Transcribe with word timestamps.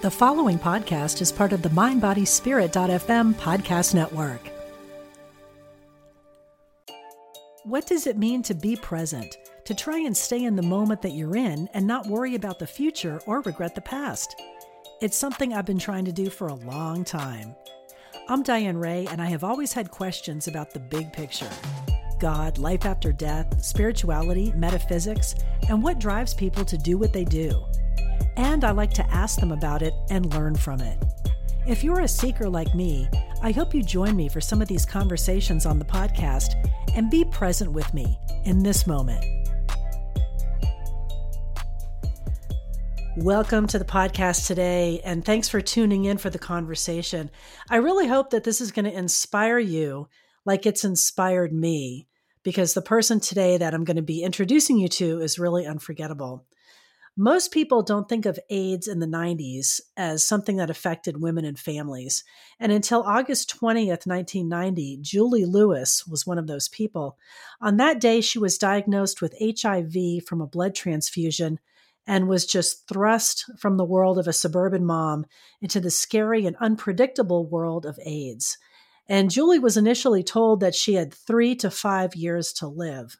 The 0.00 0.10
following 0.12 0.60
podcast 0.60 1.20
is 1.20 1.32
part 1.32 1.52
of 1.52 1.60
the 1.60 1.70
MindBodySpirit.fm 1.70 3.34
podcast 3.34 3.96
network. 3.96 4.48
What 7.64 7.84
does 7.84 8.06
it 8.06 8.16
mean 8.16 8.44
to 8.44 8.54
be 8.54 8.76
present? 8.76 9.36
To 9.64 9.74
try 9.74 9.98
and 9.98 10.16
stay 10.16 10.44
in 10.44 10.54
the 10.54 10.62
moment 10.62 11.02
that 11.02 11.14
you're 11.14 11.36
in 11.36 11.68
and 11.74 11.84
not 11.84 12.06
worry 12.06 12.36
about 12.36 12.60
the 12.60 12.66
future 12.66 13.20
or 13.26 13.40
regret 13.40 13.74
the 13.74 13.80
past? 13.80 14.40
It's 15.02 15.16
something 15.16 15.52
I've 15.52 15.66
been 15.66 15.80
trying 15.80 16.04
to 16.04 16.12
do 16.12 16.30
for 16.30 16.46
a 16.46 16.54
long 16.54 17.02
time. 17.02 17.56
I'm 18.28 18.44
Diane 18.44 18.78
Ray, 18.78 19.08
and 19.10 19.20
I 19.20 19.26
have 19.26 19.42
always 19.42 19.72
had 19.72 19.90
questions 19.90 20.46
about 20.46 20.72
the 20.72 20.78
big 20.78 21.12
picture 21.12 21.50
God, 22.20 22.58
life 22.58 22.86
after 22.86 23.10
death, 23.10 23.64
spirituality, 23.64 24.52
metaphysics, 24.52 25.34
and 25.68 25.82
what 25.82 25.98
drives 25.98 26.34
people 26.34 26.64
to 26.66 26.78
do 26.78 26.98
what 26.98 27.12
they 27.12 27.24
do 27.24 27.66
and 28.38 28.62
I 28.62 28.70
like 28.70 28.92
to 28.92 29.10
ask 29.10 29.40
them 29.40 29.50
about 29.50 29.82
it 29.82 29.92
and 30.10 30.32
learn 30.32 30.54
from 30.54 30.80
it. 30.80 30.96
If 31.66 31.82
you're 31.82 32.02
a 32.02 32.08
seeker 32.08 32.48
like 32.48 32.72
me, 32.72 33.08
I 33.42 33.50
hope 33.50 33.74
you 33.74 33.82
join 33.82 34.14
me 34.14 34.28
for 34.28 34.40
some 34.40 34.62
of 34.62 34.68
these 34.68 34.86
conversations 34.86 35.66
on 35.66 35.80
the 35.80 35.84
podcast 35.84 36.54
and 36.94 37.10
be 37.10 37.24
present 37.24 37.72
with 37.72 37.92
me 37.92 38.16
in 38.44 38.62
this 38.62 38.86
moment. 38.86 39.24
Welcome 43.16 43.66
to 43.66 43.78
the 43.80 43.84
podcast 43.84 44.46
today, 44.46 45.00
and 45.04 45.24
thanks 45.24 45.48
for 45.48 45.60
tuning 45.60 46.04
in 46.04 46.16
for 46.16 46.30
the 46.30 46.38
conversation. 46.38 47.32
I 47.68 47.78
really 47.78 48.06
hope 48.06 48.30
that 48.30 48.44
this 48.44 48.60
is 48.60 48.70
going 48.70 48.84
to 48.84 48.96
inspire 48.96 49.58
you 49.58 50.08
like 50.44 50.64
it's 50.64 50.84
inspired 50.84 51.52
me, 51.52 52.06
because 52.44 52.72
the 52.72 52.82
person 52.82 53.18
today 53.18 53.58
that 53.58 53.74
I'm 53.74 53.82
going 53.82 53.96
to 53.96 54.02
be 54.02 54.22
introducing 54.22 54.78
you 54.78 54.86
to 54.90 55.20
is 55.22 55.40
really 55.40 55.66
unforgettable. 55.66 56.46
Most 57.20 57.50
people 57.50 57.82
don't 57.82 58.08
think 58.08 58.26
of 58.26 58.38
AIDS 58.48 58.86
in 58.86 59.00
the 59.00 59.06
90s 59.06 59.80
as 59.96 60.24
something 60.24 60.58
that 60.58 60.70
affected 60.70 61.20
women 61.20 61.44
and 61.44 61.58
families. 61.58 62.22
And 62.60 62.70
until 62.70 63.02
August 63.02 63.52
20th, 63.60 64.06
1990, 64.06 64.98
Julie 65.02 65.44
Lewis 65.44 66.06
was 66.06 66.28
one 66.28 66.38
of 66.38 66.46
those 66.46 66.68
people. 66.68 67.18
On 67.60 67.76
that 67.78 68.00
day, 68.00 68.20
she 68.20 68.38
was 68.38 68.56
diagnosed 68.56 69.20
with 69.20 69.34
HIV 69.40 70.26
from 70.28 70.40
a 70.40 70.46
blood 70.46 70.76
transfusion 70.76 71.58
and 72.06 72.28
was 72.28 72.46
just 72.46 72.86
thrust 72.86 73.50
from 73.58 73.78
the 73.78 73.84
world 73.84 74.16
of 74.16 74.28
a 74.28 74.32
suburban 74.32 74.86
mom 74.86 75.26
into 75.60 75.80
the 75.80 75.90
scary 75.90 76.46
and 76.46 76.54
unpredictable 76.60 77.44
world 77.44 77.84
of 77.84 77.98
AIDS. 78.06 78.58
And 79.08 79.28
Julie 79.28 79.58
was 79.58 79.76
initially 79.76 80.22
told 80.22 80.60
that 80.60 80.76
she 80.76 80.94
had 80.94 81.12
three 81.12 81.56
to 81.56 81.68
five 81.68 82.14
years 82.14 82.52
to 82.52 82.68
live. 82.68 83.16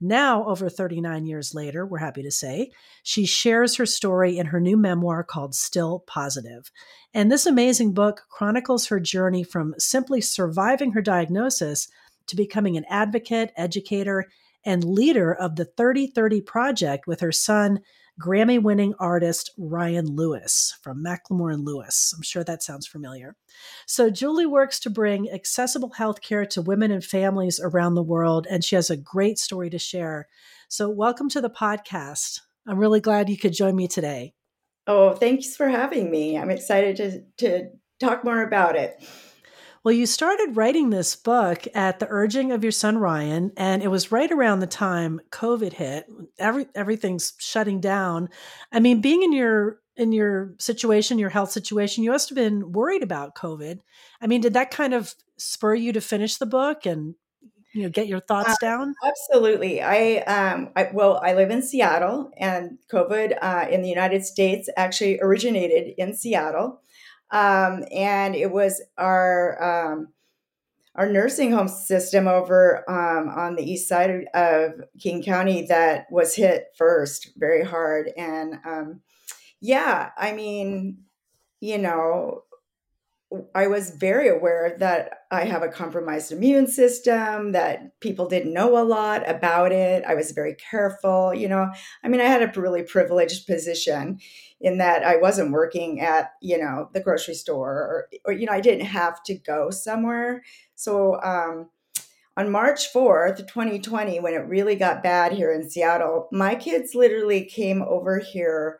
Now, 0.00 0.44
over 0.46 0.68
39 0.68 1.26
years 1.26 1.54
later, 1.54 1.86
we're 1.86 1.98
happy 1.98 2.22
to 2.22 2.30
say, 2.30 2.70
she 3.02 3.24
shares 3.26 3.76
her 3.76 3.86
story 3.86 4.38
in 4.38 4.46
her 4.46 4.60
new 4.60 4.76
memoir 4.76 5.24
called 5.24 5.54
Still 5.54 6.00
Positive. 6.06 6.70
And 7.14 7.30
this 7.30 7.46
amazing 7.46 7.94
book 7.94 8.22
chronicles 8.30 8.86
her 8.86 9.00
journey 9.00 9.44
from 9.44 9.74
simply 9.78 10.20
surviving 10.20 10.92
her 10.92 11.02
diagnosis 11.02 11.88
to 12.26 12.36
becoming 12.36 12.76
an 12.76 12.84
advocate, 12.88 13.52
educator, 13.56 14.28
and 14.64 14.84
leader 14.84 15.34
of 15.34 15.56
the 15.56 15.64
3030 15.64 16.40
Project 16.42 17.06
with 17.06 17.20
her 17.20 17.32
son, 17.32 17.80
Grammy 18.20 18.62
winning 18.62 18.94
artist 18.98 19.50
Ryan 19.56 20.06
Lewis 20.06 20.76
from 20.82 21.02
Macklemore 21.02 21.52
and 21.52 21.64
Lewis. 21.64 22.12
I'm 22.14 22.22
sure 22.22 22.44
that 22.44 22.62
sounds 22.62 22.86
familiar. 22.86 23.36
So, 23.86 24.10
Julie 24.10 24.46
works 24.46 24.78
to 24.80 24.90
bring 24.90 25.30
accessible 25.30 25.92
healthcare 25.98 26.48
to 26.50 26.62
women 26.62 26.90
and 26.90 27.04
families 27.04 27.58
around 27.58 27.94
the 27.94 28.02
world, 28.02 28.46
and 28.50 28.62
she 28.62 28.74
has 28.74 28.90
a 28.90 28.96
great 28.96 29.38
story 29.38 29.70
to 29.70 29.78
share. 29.78 30.28
So, 30.68 30.90
welcome 30.90 31.28
to 31.30 31.40
the 31.40 31.50
podcast. 31.50 32.40
I'm 32.66 32.78
really 32.78 33.00
glad 33.00 33.28
you 33.28 33.38
could 33.38 33.54
join 33.54 33.74
me 33.74 33.88
today. 33.88 34.34
Oh, 34.86 35.12
thanks 35.12 35.56
for 35.56 35.68
having 35.68 36.10
me. 36.10 36.36
I'm 36.36 36.50
excited 36.50 36.96
to, 36.96 37.22
to 37.38 37.70
talk 37.98 38.24
more 38.24 38.42
about 38.42 38.76
it. 38.76 39.02
Well, 39.84 39.94
you 39.94 40.06
started 40.06 40.56
writing 40.56 40.90
this 40.90 41.16
book 41.16 41.66
at 41.74 41.98
the 41.98 42.06
urging 42.08 42.52
of 42.52 42.62
your 42.62 42.70
son 42.70 42.98
Ryan, 42.98 43.50
and 43.56 43.82
it 43.82 43.88
was 43.88 44.12
right 44.12 44.30
around 44.30 44.60
the 44.60 44.66
time 44.68 45.20
COVID 45.30 45.72
hit. 45.72 46.06
Every 46.38 46.66
everything's 46.74 47.32
shutting 47.38 47.80
down. 47.80 48.28
I 48.70 48.78
mean, 48.78 49.00
being 49.00 49.24
in 49.24 49.32
your 49.32 49.80
in 49.96 50.12
your 50.12 50.54
situation, 50.58 51.18
your 51.18 51.30
health 51.30 51.50
situation, 51.50 52.04
you 52.04 52.12
must 52.12 52.28
have 52.28 52.36
been 52.36 52.70
worried 52.72 53.02
about 53.02 53.34
COVID. 53.34 53.80
I 54.20 54.26
mean, 54.28 54.40
did 54.40 54.54
that 54.54 54.70
kind 54.70 54.94
of 54.94 55.14
spur 55.36 55.74
you 55.74 55.92
to 55.92 56.00
finish 56.00 56.36
the 56.36 56.46
book 56.46 56.86
and 56.86 57.16
you 57.74 57.82
know 57.82 57.88
get 57.88 58.06
your 58.06 58.20
thoughts 58.20 58.52
uh, 58.52 58.56
down? 58.60 58.94
Absolutely. 59.04 59.82
I 59.82 60.18
um 60.28 60.70
I, 60.76 60.90
well, 60.92 61.20
I 61.24 61.34
live 61.34 61.50
in 61.50 61.60
Seattle, 61.60 62.30
and 62.36 62.78
COVID 62.88 63.36
uh, 63.42 63.66
in 63.68 63.82
the 63.82 63.88
United 63.88 64.24
States 64.24 64.68
actually 64.76 65.18
originated 65.20 65.94
in 65.98 66.14
Seattle. 66.14 66.82
Um, 67.32 67.84
and 67.90 68.34
it 68.36 68.52
was 68.52 68.82
our 68.98 69.90
um, 69.92 70.08
our 70.94 71.08
nursing 71.08 71.52
home 71.52 71.68
system 71.68 72.28
over 72.28 72.88
um, 72.88 73.28
on 73.30 73.56
the 73.56 73.64
east 73.64 73.88
side 73.88 74.26
of 74.34 74.72
King 75.00 75.22
County 75.22 75.66
that 75.66 76.06
was 76.10 76.34
hit 76.34 76.66
first 76.76 77.30
very 77.36 77.64
hard. 77.64 78.10
And 78.16 78.58
um, 78.66 79.00
yeah, 79.60 80.10
I 80.18 80.32
mean, 80.32 80.98
you 81.60 81.78
know, 81.78 82.44
I 83.54 83.66
was 83.66 83.90
very 83.90 84.28
aware 84.28 84.76
that 84.78 85.20
I 85.30 85.44
have 85.44 85.62
a 85.62 85.68
compromised 85.68 86.32
immune 86.32 86.66
system, 86.66 87.52
that 87.52 87.98
people 88.00 88.28
didn't 88.28 88.52
know 88.52 88.76
a 88.76 88.84
lot 88.84 89.28
about 89.28 89.72
it. 89.72 90.04
I 90.06 90.14
was 90.14 90.32
very 90.32 90.54
careful, 90.54 91.32
you 91.34 91.48
know. 91.48 91.70
I 92.04 92.08
mean, 92.08 92.20
I 92.20 92.24
had 92.24 92.42
a 92.42 92.60
really 92.60 92.82
privileged 92.82 93.46
position 93.46 94.18
in 94.60 94.78
that 94.78 95.04
I 95.04 95.16
wasn't 95.16 95.52
working 95.52 96.00
at, 96.00 96.32
you 96.42 96.58
know, 96.58 96.90
the 96.92 97.00
grocery 97.00 97.34
store 97.34 97.72
or, 97.72 98.08
or 98.24 98.32
you 98.32 98.46
know, 98.46 98.52
I 98.52 98.60
didn't 98.60 98.86
have 98.86 99.22
to 99.24 99.34
go 99.34 99.70
somewhere. 99.70 100.42
So, 100.74 101.20
um, 101.22 101.70
on 102.36 102.50
March 102.50 102.92
4th, 102.92 103.46
2020, 103.46 104.20
when 104.20 104.32
it 104.32 104.48
really 104.48 104.74
got 104.74 105.02
bad 105.02 105.32
here 105.32 105.52
in 105.52 105.68
Seattle, 105.68 106.28
my 106.32 106.54
kids 106.54 106.94
literally 106.94 107.44
came 107.44 107.82
over 107.82 108.20
here, 108.20 108.78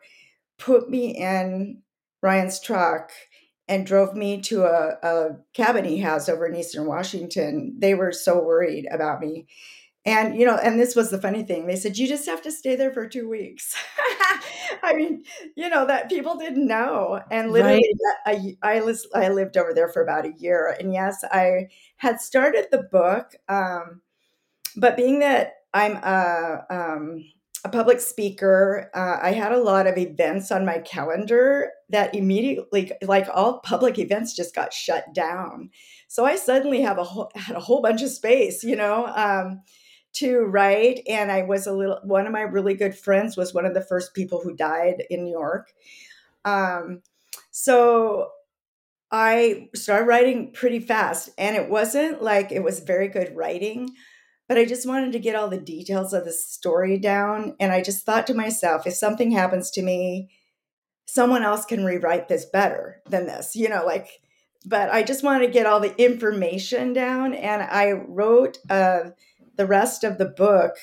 put 0.57 0.89
me 0.89 1.15
in 1.15 1.83
Ryan's 2.23 2.59
truck, 2.59 3.11
and 3.67 3.85
drove 3.85 4.13
me 4.13 4.41
to 4.41 4.63
a, 4.63 4.97
a 5.01 5.37
cabin 5.53 5.85
he 5.85 5.99
has 5.99 6.27
over 6.27 6.45
in 6.45 6.55
Eastern 6.55 6.85
Washington. 6.85 7.75
They 7.77 7.93
were 7.93 8.11
so 8.11 8.43
worried 8.43 8.87
about 8.91 9.21
me. 9.21 9.47
And, 10.05 10.37
you 10.37 10.45
know, 10.45 10.57
and 10.57 10.77
this 10.77 10.97
was 10.97 11.11
the 11.11 11.21
funny 11.21 11.43
thing. 11.43 11.65
They 11.65 11.77
said, 11.77 11.97
you 11.97 12.07
just 12.07 12.25
have 12.25 12.41
to 12.41 12.51
stay 12.51 12.75
there 12.75 12.91
for 12.91 13.07
two 13.07 13.29
weeks. 13.29 13.73
I 14.83 14.93
mean, 14.93 15.23
you 15.55 15.69
know, 15.69 15.87
that 15.87 16.09
people 16.09 16.35
didn't 16.35 16.67
know. 16.67 17.21
And 17.31 17.51
literally, 17.51 17.89
right. 18.25 18.57
I, 18.61 18.75
I, 18.75 18.81
was, 18.81 19.07
I 19.15 19.29
lived 19.29 19.55
over 19.55 19.73
there 19.73 19.87
for 19.87 20.03
about 20.03 20.25
a 20.25 20.33
year. 20.37 20.75
And 20.77 20.91
yes, 20.91 21.23
I 21.31 21.69
had 21.95 22.19
started 22.19 22.67
the 22.69 22.83
book. 22.91 23.33
Um, 23.47 24.01
but 24.75 24.97
being 24.97 25.19
that 25.19 25.53
I'm 25.73 25.95
a, 25.95 26.65
um, 26.69 27.23
a 27.63 27.69
public 27.69 27.99
speaker. 27.99 28.89
Uh, 28.93 29.17
I 29.21 29.31
had 29.31 29.51
a 29.51 29.61
lot 29.61 29.87
of 29.87 29.97
events 29.97 30.51
on 30.51 30.65
my 30.65 30.79
calendar 30.79 31.71
that 31.93 32.15
immediately, 32.15 32.91
like 33.01 33.27
all 33.33 33.59
public 33.59 33.97
events, 33.99 34.35
just 34.35 34.55
got 34.55 34.73
shut 34.73 35.13
down. 35.13 35.69
So 36.07 36.25
I 36.25 36.35
suddenly 36.35 36.81
have 36.81 36.97
a 36.97 37.03
whole, 37.03 37.31
had 37.35 37.55
a 37.55 37.61
whole 37.61 37.81
bunch 37.81 38.01
of 38.01 38.09
space, 38.09 38.63
you 38.63 38.75
know, 38.75 39.07
um, 39.07 39.61
to 40.13 40.41
write. 40.41 41.01
And 41.07 41.31
I 41.31 41.43
was 41.43 41.65
a 41.67 41.73
little. 41.73 41.99
One 42.03 42.25
of 42.25 42.33
my 42.33 42.41
really 42.41 42.73
good 42.73 42.95
friends 42.95 43.37
was 43.37 43.53
one 43.53 43.65
of 43.65 43.73
the 43.73 43.81
first 43.81 44.13
people 44.13 44.41
who 44.43 44.55
died 44.55 45.03
in 45.09 45.23
New 45.23 45.31
York. 45.31 45.71
Um, 46.45 47.01
so 47.51 48.31
I 49.11 49.69
started 49.75 50.05
writing 50.05 50.51
pretty 50.51 50.79
fast, 50.79 51.29
and 51.37 51.55
it 51.55 51.69
wasn't 51.69 52.21
like 52.21 52.51
it 52.51 52.63
was 52.63 52.79
very 52.79 53.07
good 53.07 53.35
writing 53.35 53.93
but 54.47 54.57
I 54.57 54.65
just 54.65 54.87
wanted 54.87 55.13
to 55.13 55.19
get 55.19 55.35
all 55.35 55.49
the 55.49 55.57
details 55.57 56.13
of 56.13 56.25
the 56.25 56.31
story 56.31 56.97
down. 56.97 57.55
And 57.59 57.71
I 57.71 57.81
just 57.81 58.05
thought 58.05 58.27
to 58.27 58.33
myself, 58.33 58.85
if 58.85 58.93
something 58.93 59.31
happens 59.31 59.71
to 59.71 59.81
me, 59.81 60.29
someone 61.05 61.43
else 61.43 61.65
can 61.65 61.83
rewrite 61.83 62.27
this 62.27 62.45
better 62.45 63.01
than 63.07 63.25
this, 63.25 63.55
you 63.55 63.69
know, 63.69 63.85
like, 63.85 64.21
but 64.65 64.89
I 64.89 65.03
just 65.03 65.23
wanted 65.23 65.47
to 65.47 65.53
get 65.53 65.65
all 65.65 65.79
the 65.79 65.95
information 66.01 66.93
down. 66.93 67.33
And 67.33 67.61
I 67.61 67.91
wrote 67.91 68.59
uh, 68.69 69.11
the 69.55 69.65
rest 69.65 70.03
of 70.03 70.17
the 70.17 70.25
book. 70.25 70.77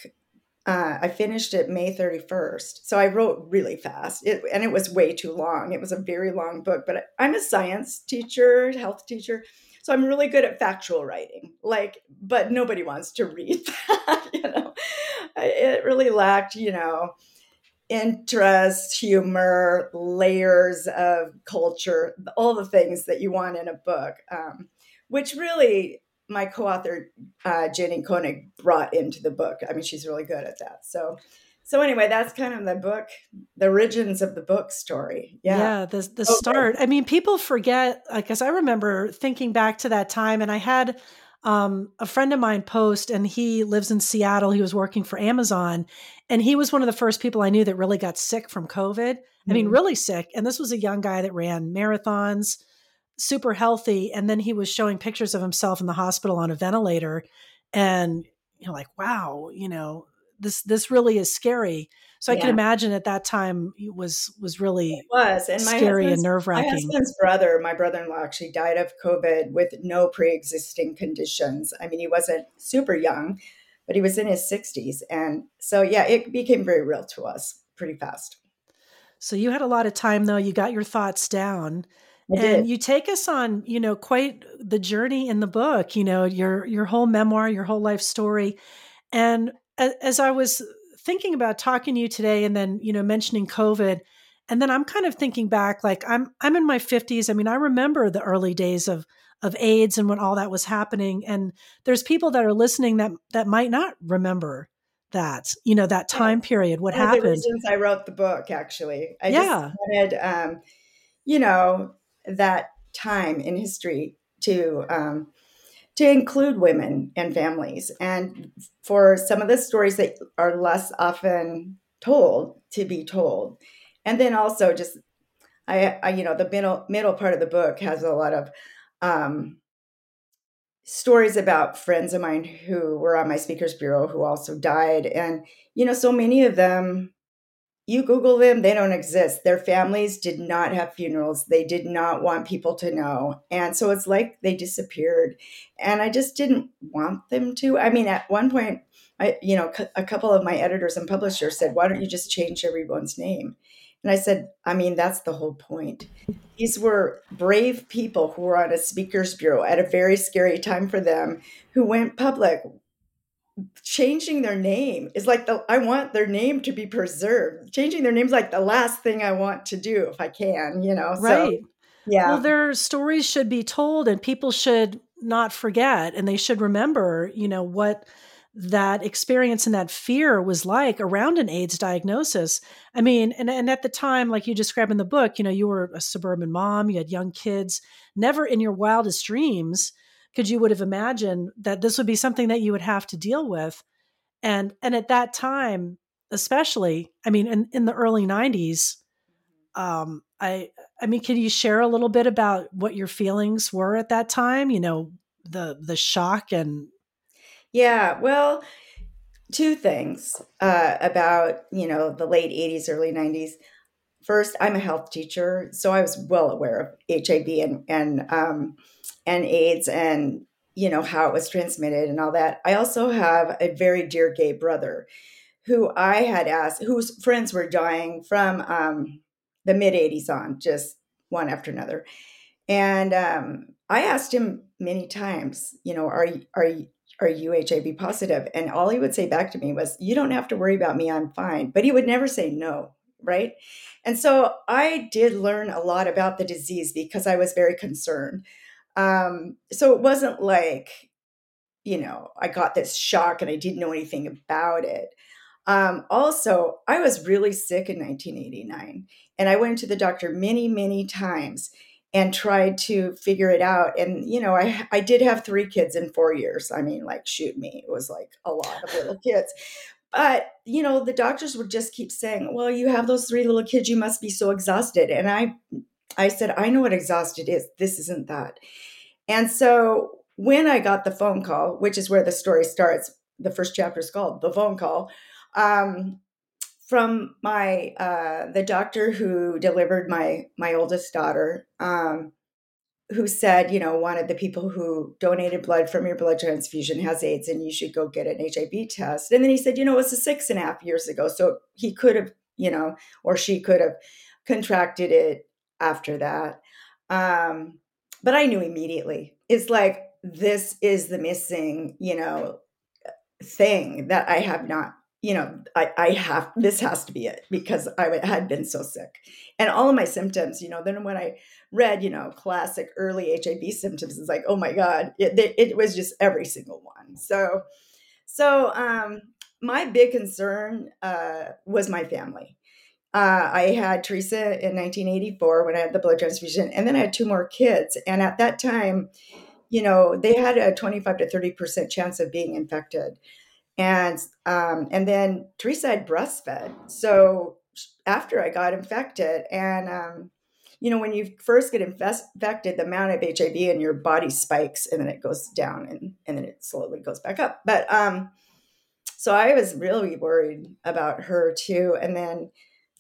Uh, 0.67 0.99
I 1.01 1.09
finished 1.09 1.55
it 1.55 1.71
May 1.71 1.97
31st. 1.97 2.81
So 2.85 2.99
I 2.99 3.07
wrote 3.07 3.47
really 3.49 3.77
fast 3.77 4.27
it, 4.27 4.43
and 4.53 4.63
it 4.63 4.71
was 4.71 4.91
way 4.91 5.15
too 5.15 5.33
long. 5.33 5.73
It 5.73 5.81
was 5.81 5.93
a 5.93 6.01
very 6.01 6.33
long 6.33 6.63
book, 6.63 6.85
but 6.87 7.07
I'm 7.19 7.35
a 7.35 7.41
science 7.41 7.99
teacher, 8.01 8.71
health 8.73 9.07
teacher. 9.07 9.45
So 9.83 9.95
I'm 9.95 10.05
really 10.05 10.29
good 10.29 10.45
at 10.45 10.59
factual 10.59 11.07
writing, 11.07 11.55
like, 11.63 12.03
but 12.21 12.53
nobody 12.53 12.83
wants 12.83 13.13
to 13.13 13.25
read 13.25 13.67
that, 13.89 14.31
you 14.35 14.43
know. 14.43 14.75
It 15.37 15.85
really 15.85 16.11
lacked, 16.11 16.55
you 16.55 16.71
know, 16.71 17.13
interest, 17.91 18.99
humor, 18.99 19.91
layers 19.93 20.87
of 20.87 21.35
culture, 21.45 22.15
all 22.37 22.55
the 22.55 22.65
things 22.65 23.05
that 23.05 23.21
you 23.21 23.33
want 23.33 23.59
in 23.59 23.69
a 23.69 23.75
book, 23.75 24.15
um, 24.31 24.69
which 25.09 25.35
really 25.35 26.01
my 26.29 26.47
co-author 26.47 27.11
uh, 27.45 27.69
Jenny 27.69 28.03
Koenig 28.03 28.55
brought 28.57 28.95
into 28.95 29.21
the 29.21 29.33
book. 29.33 29.59
I 29.69 29.73
mean, 29.73 29.83
she's 29.83 30.07
really 30.07 30.25
good 30.25 30.45
at 30.45 30.61
that. 30.61 30.85
So, 30.85 31.19
so 31.65 31.81
anyway, 31.81 32.07
that's 32.09 32.33
kind 32.33 32.55
of 32.55 32.65
the 32.65 32.77
book, 32.77 33.09
the 33.57 33.67
origins 33.67 34.23
of 34.23 34.37
the 34.37 34.41
book 34.41 34.71
story. 34.71 35.41
Yeah. 35.43 35.59
Yeah. 35.59 35.85
The, 35.87 36.03
the 36.03 36.23
okay. 36.23 36.35
start. 36.35 36.77
I 36.79 36.87
mean, 36.87 37.05
people 37.05 37.39
forget, 37.39 38.05
because 38.15 38.41
I 38.41 38.49
remember 38.49 39.09
thinking 39.09 39.53
back 39.53 39.79
to 39.79 39.89
that 39.89 40.09
time 40.09 40.41
and 40.41 40.53
I 40.53 40.59
had 40.59 41.01
um, 41.43 41.91
a 41.99 42.07
friend 42.07 42.33
of 42.33 42.39
mine 42.39 42.63
post 42.63 43.11
and 43.11 43.27
he 43.27 43.65
lives 43.65 43.91
in 43.91 43.99
Seattle. 43.99 44.53
He 44.53 44.63
was 44.63 44.75
working 44.75 45.03
for 45.03 45.19
Amazon 45.19 45.87
and 46.31 46.41
he 46.41 46.55
was 46.55 46.73
one 46.73 46.81
of 46.81 46.87
the 46.87 46.93
first 46.93 47.21
people 47.21 47.43
I 47.43 47.51
knew 47.51 47.65
that 47.65 47.77
really 47.77 47.99
got 47.99 48.17
sick 48.17 48.49
from 48.49 48.69
COVID. 48.69 49.17
Mm-hmm. 49.17 49.51
I 49.51 49.53
mean, 49.53 49.65
mm-hmm. 49.67 49.75
really 49.75 49.95
sick. 49.97 50.29
And 50.35 50.47
this 50.47 50.61
was 50.61 50.71
a 50.71 50.79
young 50.79 51.01
guy 51.01 51.23
that 51.23 51.35
ran 51.35 51.75
marathons, 51.75 52.63
super 53.19 53.53
healthy. 53.53 54.13
And 54.13 54.31
then 54.31 54.39
he 54.39 54.53
was 54.53 54.73
showing 54.73 54.97
pictures 54.97 55.35
of 55.35 55.43
himself 55.43 55.81
in 55.81 55.89
the 55.89 55.93
hospital 55.93 56.39
on 56.39 56.53
a 56.53 56.55
ventilator. 56.55 57.25
And 57.73 58.25
you're 58.59 58.73
like, 58.73 58.87
wow, 58.97 59.51
you 59.53 59.69
know, 59.69 60.07
this 60.39 60.63
this 60.63 60.91
really 60.91 61.19
is 61.19 61.35
scary. 61.35 61.91
So 62.21 62.35
I 62.35 62.37
can 62.37 62.51
imagine 62.51 62.93
at 62.93 63.05
that 63.05 63.25
time 63.25 63.73
it 63.79 63.95
was 63.95 64.35
was 64.39 64.61
really 64.61 64.93
it 64.93 65.07
was 65.11 65.49
and 65.49 65.61
scary 65.61 66.13
and 66.13 66.23
nerve 66.23 66.47
wracking. 66.47 66.71
My 66.71 66.75
husband's 66.75 67.17
brother, 67.19 67.59
my 67.63 67.73
brother 67.73 68.03
in 68.03 68.11
law, 68.11 68.23
actually 68.23 68.53
died 68.53 68.77
of 68.77 68.93
COVID 69.03 69.53
with 69.53 69.73
no 69.83 70.09
pre 70.09 70.35
existing 70.35 70.97
conditions. 70.97 71.73
I 71.81 71.89
mean, 71.89 71.99
he 71.99 72.09
wasn't 72.09 72.47
super 72.59 72.95
young, 72.95 73.41
but 73.91 73.97
he 73.97 74.03
was 74.03 74.19
in 74.19 74.29
his 74.29 74.49
sixties, 74.49 75.03
and 75.11 75.43
so 75.59 75.83
yeah, 75.83 76.07
it 76.07 76.31
became 76.31 76.65
very 76.65 76.87
real 76.87 77.03
to 77.07 77.25
us 77.25 77.61
pretty 77.75 77.95
fast. 77.95 78.37
So 79.19 79.35
you 79.35 79.51
had 79.51 79.63
a 79.63 79.67
lot 79.67 79.85
of 79.85 79.95
time 79.95 80.27
though. 80.27 80.37
You 80.37 80.53
got 80.53 80.71
your 80.71 80.85
thoughts 80.85 81.29
down. 81.29 81.85
and 82.33 82.69
you 82.69 82.79
take 82.79 83.09
us 83.09 83.27
on, 83.27 83.65
you 83.67 83.81
know, 83.81 83.97
quite 83.97 84.45
the 84.61 84.79
journey 84.79 85.29
in 85.29 85.41
the 85.41 85.49
book, 85.49 85.97
you 85.97 86.05
know, 86.05 86.23
your 86.23 86.65
your 86.67 86.85
whole 86.85 87.09
memoir, 87.09 87.49
your 87.49 87.65
whole 87.65 87.81
life 87.81 88.01
story. 88.01 88.59
And 89.11 89.51
as 89.77 90.21
I 90.21 90.31
was 90.31 90.63
thinking 91.01 91.35
about 91.35 91.59
talking 91.59 91.97
to 91.97 92.01
you 92.01 92.07
today 92.07 92.45
and 92.45 92.55
then, 92.55 92.79
you 92.81 92.93
know, 92.93 93.03
mentioning 93.03 93.49
COVID, 93.49 93.99
and 94.49 94.63
then 94.63 94.71
I'm 94.71 94.85
kind 94.85 95.05
of 95.05 95.17
thinking 95.17 95.49
back, 95.49 95.83
like 95.83 96.05
I'm 96.09 96.29
I'm 96.41 96.55
in 96.55 96.65
my 96.65 96.79
50s. 96.79 97.29
I 97.29 97.33
mean, 97.33 97.49
I 97.49 97.57
remember 97.57 98.09
the 98.09 98.23
early 98.23 98.55
days 98.55 98.87
of 98.87 99.05
of 99.43 99.57
AIDS 99.59 99.99
and 99.99 100.09
when 100.09 100.19
all 100.19 100.37
that 100.37 100.51
was 100.51 100.65
happening. 100.65 101.27
And 101.27 101.53
there's 101.85 102.03
people 102.03 102.31
that 102.33 102.45
are 102.45 102.53
listening 102.53 102.99
that 102.99 103.13
that 103.33 103.47
might 103.47 103.71
not 103.71 103.95
remember 104.05 104.69
that, 105.13 105.55
you 105.65 105.75
know, 105.75 105.87
that 105.87 106.09
time 106.09 106.41
period, 106.41 106.81
what 106.81 106.95
One 106.95 107.01
happened. 107.01 107.43
Since 107.43 107.65
I 107.69 107.77
wrote 107.77 108.07
the 108.07 108.13
book, 108.13 108.51
actually. 108.51 109.17
I 109.23 109.29
yeah. 109.29 109.41
just 109.41 109.75
wanted 109.79 110.19
um, 110.21 110.61
you 111.25 111.39
know, 111.39 111.93
that 112.27 112.71
time 112.93 113.41
in 113.41 113.57
history 113.57 114.17
to 114.41 114.85
um 114.89 115.29
to 115.97 116.09
include 116.09 116.59
women 116.59 117.13
and 117.15 117.35
families 117.35 117.91
and 118.01 118.51
for 118.83 119.17
some 119.17 119.43
of 119.43 119.49
the 119.49 119.59
stories 119.59 119.97
that 119.97 120.15
are 120.39 120.61
less 120.61 120.93
often 120.99 121.79
told 122.01 122.61
to 122.73 122.85
be 122.85 123.05
told 123.05 123.59
and 124.05 124.19
then 124.19 124.35
also 124.35 124.73
just 124.73 124.99
I, 125.69 125.99
I 126.03 126.11
you 126.11 126.25
know 126.25 126.35
the 126.35 126.49
middle 126.51 126.85
middle 126.89 127.13
part 127.13 127.35
of 127.35 127.41
the 127.41 127.47
book 127.47 127.79
has 127.81 128.03
a 128.03 128.13
lot 128.13 128.33
of 128.33 128.51
um, 129.03 129.59
stories 130.85 131.37
about 131.37 131.79
friends 131.79 132.13
of 132.13 132.21
mine 132.21 132.45
who 132.45 132.99
were 132.99 133.17
on 133.17 133.29
my 133.29 133.37
speakers 133.37 133.75
bureau 133.75 134.09
who 134.09 134.23
also 134.23 134.59
died 134.59 135.07
and 135.07 135.45
you 135.75 135.85
know 135.85 135.95
so 135.95 136.11
many 136.11 136.45
of 136.45 136.57
them 136.57 137.13
you 137.91 138.05
Google 138.05 138.39
them, 138.39 138.63
they 138.63 138.73
don't 138.73 138.93
exist. 138.93 139.43
Their 139.43 139.59
families 139.59 140.19
did 140.19 140.39
not 140.39 140.73
have 140.73 140.95
funerals. 140.95 141.47
They 141.47 141.65
did 141.65 141.87
not 141.87 142.23
want 142.23 142.47
people 142.47 142.77
to 142.77 142.95
know. 142.95 143.43
And 143.51 143.77
so 143.77 143.91
it's 143.91 144.07
like 144.07 144.39
they 144.43 144.55
disappeared. 144.55 145.35
And 145.77 146.01
I 146.01 146.09
just 146.09 146.37
didn't 146.37 146.71
want 146.81 147.29
them 147.31 147.53
to. 147.57 147.81
I 147.81 147.91
mean, 147.91 148.07
at 148.07 148.31
one 148.31 148.49
point, 148.49 148.83
I, 149.19 149.39
you 149.43 149.57
know, 149.57 149.73
a 149.97 150.05
couple 150.05 150.31
of 150.31 150.45
my 150.45 150.55
editors 150.55 150.97
and 150.97 151.09
publishers 151.09 151.59
said, 151.59 151.75
why 151.75 151.89
don't 151.89 152.01
you 152.01 152.07
just 152.07 152.31
change 152.31 152.65
everyone's 152.65 153.19
name? 153.19 153.57
And 154.03 154.11
I 154.11 154.17
said, 154.17 154.49
I 154.65 154.75
mean, 154.75 154.95
that's 154.95 155.21
the 155.21 155.35
whole 155.35 155.55
point. 155.55 156.07
These 156.57 156.79
were 156.79 157.21
brave 157.31 157.89
people 157.89 158.33
who 158.33 158.43
were 158.43 158.57
on 158.57 158.73
a 158.73 158.79
speakers 158.79 159.35
bureau 159.35 159.63
at 159.63 159.79
a 159.79 159.89
very 159.89 160.17
scary 160.17 160.59
time 160.59 160.89
for 160.89 161.01
them 161.01 161.43
who 161.73 161.85
went 161.85 162.17
public 162.17 162.63
changing 163.83 164.43
their 164.43 164.57
name 164.57 165.11
is 165.15 165.27
like 165.27 165.47
the 165.47 165.65
I 165.69 165.79
want 165.79 166.13
their 166.13 166.27
name 166.27 166.61
to 166.63 166.73
be 166.73 166.87
preserved. 166.87 167.73
Changing 167.73 168.03
their 168.03 168.13
name's 168.13 168.33
like 168.33 168.51
the 168.51 168.61
last 168.61 169.03
thing 169.03 169.23
I 169.23 169.33
want 169.33 169.67
to 169.67 169.77
do 169.77 170.09
if 170.09 170.21
I 170.21 170.29
can, 170.29 170.83
you 170.83 170.95
know. 170.95 171.15
Right. 171.19 171.61
So, 171.61 171.69
yeah. 172.07 172.29
Well, 172.31 172.41
their 172.41 172.75
stories 172.75 173.29
should 173.29 173.49
be 173.49 173.63
told 173.63 174.09
and 174.09 174.21
people 174.21 174.53
should 174.53 175.01
not 175.21 175.53
forget 175.53 176.15
and 176.15 176.27
they 176.27 176.37
should 176.37 176.61
remember, 176.61 177.31
you 177.35 177.49
know, 177.49 177.63
what 177.63 178.07
that 178.55 179.05
experience 179.05 179.67
and 179.67 179.75
that 179.75 179.91
fear 179.91 180.43
was 180.43 180.67
like 180.67 181.01
around 181.01 181.39
an 181.39 181.49
AIDS 181.49 181.79
diagnosis. 181.79 182.61
I 182.95 183.01
mean, 183.01 183.33
and, 183.33 183.49
and 183.49 183.71
at 183.71 183.83
the 183.83 183.89
time, 183.89 184.29
like 184.29 184.47
you 184.47 184.55
describe 184.55 184.91
in 184.91 184.97
the 184.97 185.05
book, 185.05 185.39
you 185.39 185.45
know, 185.45 185.51
you 185.51 185.69
were 185.69 185.91
a 185.95 186.01
suburban 186.01 186.51
mom, 186.51 186.91
you 186.91 186.99
had 186.99 187.11
young 187.11 187.31
kids, 187.31 187.81
never 188.17 188.45
in 188.45 188.59
your 188.61 188.73
wildest 188.73 189.25
dreams 189.25 189.93
could 190.35 190.49
you 190.49 190.59
would 190.59 190.71
have 190.71 190.81
imagined 190.81 191.51
that 191.61 191.81
this 191.81 191.99
would 191.99 192.07
be 192.07 192.17
something 192.17 192.49
that 192.49 192.61
you 192.61 192.73
would 192.73 192.81
have 192.81 193.07
to 193.09 193.17
deal 193.17 193.49
with 193.49 193.83
and 194.43 194.75
and 194.83 194.95
at 194.95 195.09
that 195.09 195.33
time 195.33 195.99
especially 196.31 197.11
i 197.27 197.31
mean 197.31 197.47
in, 197.47 197.69
in 197.73 197.85
the 197.85 197.93
early 197.93 198.27
90s 198.27 198.97
um 199.75 200.23
i 200.41 200.69
i 201.01 201.07
mean 201.07 201.21
can 201.21 201.37
you 201.37 201.51
share 201.51 201.81
a 201.81 201.89
little 201.89 202.09
bit 202.09 202.27
about 202.27 202.73
what 202.73 202.95
your 202.95 203.07
feelings 203.07 203.73
were 203.73 203.97
at 203.97 204.09
that 204.09 204.29
time 204.29 204.71
you 204.71 204.81
know 204.81 205.11
the 205.49 205.79
the 205.81 205.97
shock 205.97 206.53
and 206.53 206.89
yeah 207.73 208.19
well 208.21 208.63
two 209.53 209.75
things 209.75 210.41
uh, 210.61 210.97
about 211.01 211.63
you 211.73 211.87
know 211.87 212.13
the 212.13 212.27
late 212.27 212.51
80s 212.51 212.89
early 212.89 213.13
90s 213.13 213.53
first 214.25 214.57
i'm 214.61 214.77
a 214.77 214.81
health 214.81 215.11
teacher 215.11 215.69
so 215.73 215.93
i 215.93 216.01
was 216.01 216.19
well 216.29 216.51
aware 216.51 216.97
of 217.09 217.27
hiv 217.27 217.49
and 217.49 217.85
and 217.89 218.31
um, 218.31 218.77
and 219.27 219.45
AIDS 219.45 219.89
and 219.89 220.43
you 220.75 220.89
know 220.89 221.03
how 221.03 221.29
it 221.29 221.33
was 221.33 221.49
transmitted 221.49 222.09
and 222.09 222.21
all 222.21 222.33
that. 222.33 222.61
I 222.65 222.75
also 222.75 223.11
have 223.11 223.57
a 223.61 223.75
very 223.75 224.07
dear 224.07 224.33
gay 224.33 224.53
brother 224.53 225.07
who 225.67 225.93
I 225.95 226.23
had 226.23 226.49
asked, 226.49 226.83
whose 226.83 227.23
friends 227.23 227.53
were 227.53 227.69
dying 227.69 228.23
from 228.23 228.63
um, 228.63 229.21
the 229.65 229.75
mid 229.75 229.95
80s 229.95 230.31
on, 230.31 230.59
just 230.59 230.97
one 231.29 231.49
after 231.49 231.71
another. 231.71 232.07
And 232.69 233.13
um, 233.13 233.67
I 233.89 234.03
asked 234.03 234.33
him 234.33 234.63
many 234.79 235.07
times, 235.07 235.75
you 235.85 235.95
know, 235.95 236.07
are 236.07 236.29
are 236.55 236.69
are 237.21 237.29
you 237.29 237.53
HIV 237.53 237.97
positive? 237.99 238.49
And 238.55 238.71
all 238.71 238.89
he 238.89 238.99
would 238.99 239.15
say 239.15 239.27
back 239.27 239.51
to 239.53 239.59
me 239.59 239.73
was, 239.73 239.97
"You 240.01 240.15
don't 240.15 240.31
have 240.31 240.49
to 240.49 240.57
worry 240.57 240.75
about 240.75 240.97
me. 240.97 241.11
I'm 241.11 241.33
fine." 241.33 241.71
But 241.71 241.85
he 241.85 241.93
would 241.93 242.07
never 242.07 242.27
say 242.27 242.51
no, 242.51 242.95
right? 243.23 243.53
And 244.05 244.19
so 244.19 244.55
I 244.69 245.09
did 245.13 245.35
learn 245.35 245.71
a 245.71 245.81
lot 245.81 246.09
about 246.09 246.39
the 246.39 246.45
disease 246.45 246.93
because 246.93 247.27
I 247.27 247.37
was 247.37 247.53
very 247.53 247.75
concerned. 247.75 248.47
Um, 248.97 249.57
so 249.73 249.95
it 249.95 250.01
wasn't 250.01 250.43
like, 250.43 251.11
you 251.85 251.99
know, 251.99 252.31
I 252.39 252.49
got 252.49 252.75
this 252.75 252.97
shock 252.97 253.43
and 253.43 253.51
I 253.51 253.57
didn't 253.57 253.81
know 253.81 253.93
anything 253.93 254.27
about 254.27 254.85
it. 254.85 255.11
Um, 255.67 256.05
also, 256.11 256.81
I 256.89 257.01
was 257.01 257.27
really 257.27 257.53
sick 257.53 257.89
in 257.89 257.99
1989, 257.99 259.07
and 259.39 259.49
I 259.49 259.57
went 259.57 259.79
to 259.79 259.87
the 259.87 259.97
doctor 259.97 260.31
many, 260.31 260.69
many 260.69 261.07
times 261.07 261.71
and 262.13 262.35
tried 262.35 262.77
to 262.77 263.15
figure 263.17 263.51
it 263.51 263.63
out. 263.63 263.99
And 263.99 264.29
you 264.29 264.41
know, 264.41 264.55
I 264.55 264.87
I 264.93 265.01
did 265.01 265.21
have 265.23 265.45
three 265.45 265.67
kids 265.67 265.97
in 265.97 266.13
four 266.13 266.35
years. 266.35 266.71
I 266.71 266.83
mean, 266.83 267.05
like, 267.05 267.27
shoot 267.27 267.57
me, 267.57 267.85
it 267.87 267.91
was 267.91 268.11
like 268.11 268.33
a 268.45 268.53
lot 268.53 268.85
of 268.85 268.95
little 268.95 269.19
kids. 269.19 269.53
But 270.13 270.47
you 270.65 270.83
know, 270.83 271.05
the 271.05 271.13
doctors 271.13 271.57
would 271.57 271.71
just 271.71 271.95
keep 271.95 272.11
saying, 272.11 272.55
"Well, 272.55 272.71
you 272.71 272.89
have 272.89 273.07
those 273.07 273.29
three 273.29 273.45
little 273.45 273.65
kids. 273.65 273.89
You 273.89 273.97
must 273.97 274.21
be 274.21 274.31
so 274.31 274.51
exhausted." 274.51 275.11
And 275.11 275.31
I 275.31 275.55
I 276.17 276.29
said, 276.29 276.55
I 276.57 276.71
know 276.71 276.81
what 276.81 276.93
exhausted 276.93 277.49
is. 277.49 277.67
This 277.79 277.99
isn't 277.99 278.27
that. 278.29 278.59
And 279.29 279.51
so 279.51 280.19
when 280.37 280.67
I 280.67 280.79
got 280.79 281.05
the 281.05 281.11
phone 281.11 281.43
call, 281.43 281.77
which 281.79 281.99
is 281.99 282.11
where 282.11 282.23
the 282.23 282.33
story 282.33 282.65
starts, 282.65 283.13
the 283.39 283.51
first 283.51 283.75
chapter 283.75 284.01
is 284.01 284.11
called 284.11 284.41
The 284.41 284.53
Phone 284.53 284.77
Call, 284.77 285.11
um, 285.55 286.21
from 286.91 287.37
my 287.41 287.95
uh, 287.99 288.51
the 288.51 288.65
doctor 288.65 289.13
who 289.13 289.61
delivered 289.61 290.11
my 290.11 290.47
my 290.59 290.75
oldest 290.75 291.13
daughter, 291.13 291.69
um, 291.79 292.33
who 293.11 293.29
said, 293.29 293.71
you 293.71 293.79
know, 293.79 293.97
one 293.97 294.19
of 294.19 294.27
the 294.27 294.35
people 294.35 294.71
who 294.71 295.15
donated 295.21 295.63
blood 295.63 295.89
from 295.89 296.05
your 296.05 296.17
blood 296.17 296.41
transfusion 296.41 296.99
has 296.99 297.23
AIDS 297.23 297.47
and 297.47 297.65
you 297.65 297.71
should 297.71 297.95
go 297.95 298.09
get 298.09 298.27
an 298.27 298.41
HIV 298.41 298.89
test. 298.91 299.31
And 299.31 299.45
then 299.45 299.51
he 299.53 299.57
said, 299.57 299.79
you 299.79 299.85
know, 299.85 299.93
it 299.93 299.99
was 299.99 300.25
six 300.25 300.51
and 300.51 300.59
a 300.59 300.63
half 300.63 300.83
years 300.83 301.07
ago. 301.07 301.29
So 301.29 301.59
he 301.75 301.95
could 301.95 302.17
have, 302.17 302.33
you 302.57 302.73
know, 302.73 302.97
or 303.23 303.37
she 303.37 303.61
could 303.61 303.81
have 303.81 303.95
contracted 304.45 305.13
it 305.13 305.49
after 305.79 306.19
that. 306.19 306.61
Um, 307.09 307.79
but 308.25 308.35
I 308.35 308.47
knew 308.47 308.61
immediately. 308.61 309.37
It's 309.49 309.71
like 309.71 310.03
this 310.25 310.77
is 310.83 311.07
the 311.07 311.19
missing, 311.19 311.97
you 312.01 312.17
know, 312.17 312.59
thing 313.45 314.09
that 314.09 314.29
I 314.29 314.39
have 314.39 314.69
not, 314.69 314.95
you 315.23 315.35
know, 315.35 315.61
I, 315.77 315.91
I 315.99 316.11
have 316.11 316.51
this 316.57 316.81
has 316.81 317.05
to 317.05 317.13
be 317.13 317.27
it 317.27 317.45
because 317.51 317.89
I 317.99 318.25
had 318.25 318.49
been 318.49 318.65
so 318.65 318.83
sick. 318.83 319.17
And 319.59 319.69
all 319.69 319.89
of 319.89 319.95
my 319.95 320.05
symptoms, 320.05 320.63
you 320.63 320.69
know, 320.69 320.83
then 320.83 321.05
when 321.05 321.17
I 321.17 321.37
read, 321.73 322.03
you 322.03 322.11
know, 322.11 322.33
classic 322.35 322.89
early 322.97 323.39
HIV 323.45 323.73
symptoms, 323.75 324.19
it's 324.19 324.29
like, 324.29 324.45
oh 324.49 324.57
my 324.57 324.73
God, 324.73 325.13
it, 325.19 325.55
it 325.59 325.77
was 325.77 325.95
just 325.95 326.15
every 326.21 326.47
single 326.47 326.81
one. 326.83 327.17
So, 327.17 327.63
so 328.25 328.73
um, 328.75 329.23
my 329.61 329.85
big 329.85 330.13
concern 330.13 330.91
uh, 331.03 331.51
was 331.67 331.89
my 331.89 332.05
family. 332.05 332.57
Uh, 333.13 333.51
I 333.53 333.61
had 333.73 334.05
Teresa 334.05 334.65
in 334.65 334.77
1984 334.77 335.67
when 335.67 335.77
I 335.77 335.81
had 335.81 335.93
the 335.93 335.99
blood 335.99 336.19
transfusion, 336.21 336.71
and 336.73 336.87
then 336.87 336.95
I 336.95 337.01
had 337.01 337.13
two 337.13 337.27
more 337.27 337.47
kids. 337.47 337.99
And 338.07 338.23
at 338.23 338.39
that 338.39 338.59
time, 338.59 339.11
you 339.69 339.83
know, 339.83 340.17
they 340.17 340.35
had 340.35 340.57
a 340.57 340.73
25 340.73 341.19
to 341.19 341.29
30 341.29 341.51
percent 341.53 341.91
chance 341.91 342.21
of 342.21 342.33
being 342.33 342.55
infected, 342.55 343.19
and 343.81 344.19
um, 344.45 344.89
and 344.91 345.09
then 345.09 345.47
Teresa 345.57 345.89
had 345.89 346.07
breastfed. 346.07 346.91
So 346.91 347.57
after 348.05 348.45
I 348.45 348.51
got 348.51 348.75
infected, 348.75 349.45
and 349.51 349.89
um, 349.89 350.31
you 350.81 350.91
know, 350.91 350.99
when 350.99 351.15
you 351.15 351.33
first 351.43 351.73
get 351.73 351.81
infected, 351.81 352.77
the 352.77 352.85
amount 352.85 353.13
of 353.13 353.23
HIV 353.23 353.57
in 353.57 353.81
your 353.81 353.95
body 353.95 354.29
spikes, 354.29 354.87
and 354.87 355.01
then 355.01 355.09
it 355.09 355.23
goes 355.23 355.49
down, 355.49 355.87
and 355.89 356.13
and 356.27 356.37
then 356.37 356.45
it 356.45 356.63
slowly 356.63 357.01
goes 357.01 357.21
back 357.21 357.41
up. 357.41 357.63
But 357.65 357.91
um, 357.91 358.31
so 359.17 359.35
I 359.35 359.55
was 359.55 359.75
really 359.75 360.15
worried 360.15 360.69
about 360.85 361.23
her 361.25 361.55
too, 361.57 361.97
and 361.99 362.15
then 362.15 362.51